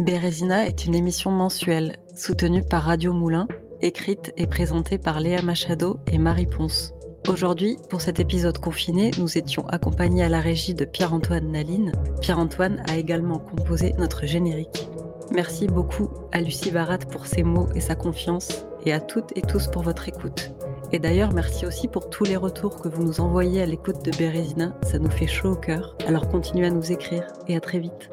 [0.00, 3.46] Bérésina est une émission mensuelle soutenue par Radio Moulin,
[3.80, 6.92] écrite et présentée par Léa Machado et Marie Ponce.
[7.28, 11.92] Aujourd'hui, pour cet épisode confiné, nous étions accompagnés à la régie de Pierre-Antoine Naline.
[12.20, 14.88] Pierre-Antoine a également composé notre générique.
[15.32, 19.42] Merci beaucoup à Lucie Barat pour ses mots et sa confiance, et à toutes et
[19.42, 20.52] tous pour votre écoute.
[20.92, 24.16] Et d'ailleurs, merci aussi pour tous les retours que vous nous envoyez à l'écoute de
[24.16, 25.96] Bérésina, ça nous fait chaud au cœur.
[26.06, 28.10] Alors continuez à nous écrire, et à très vite.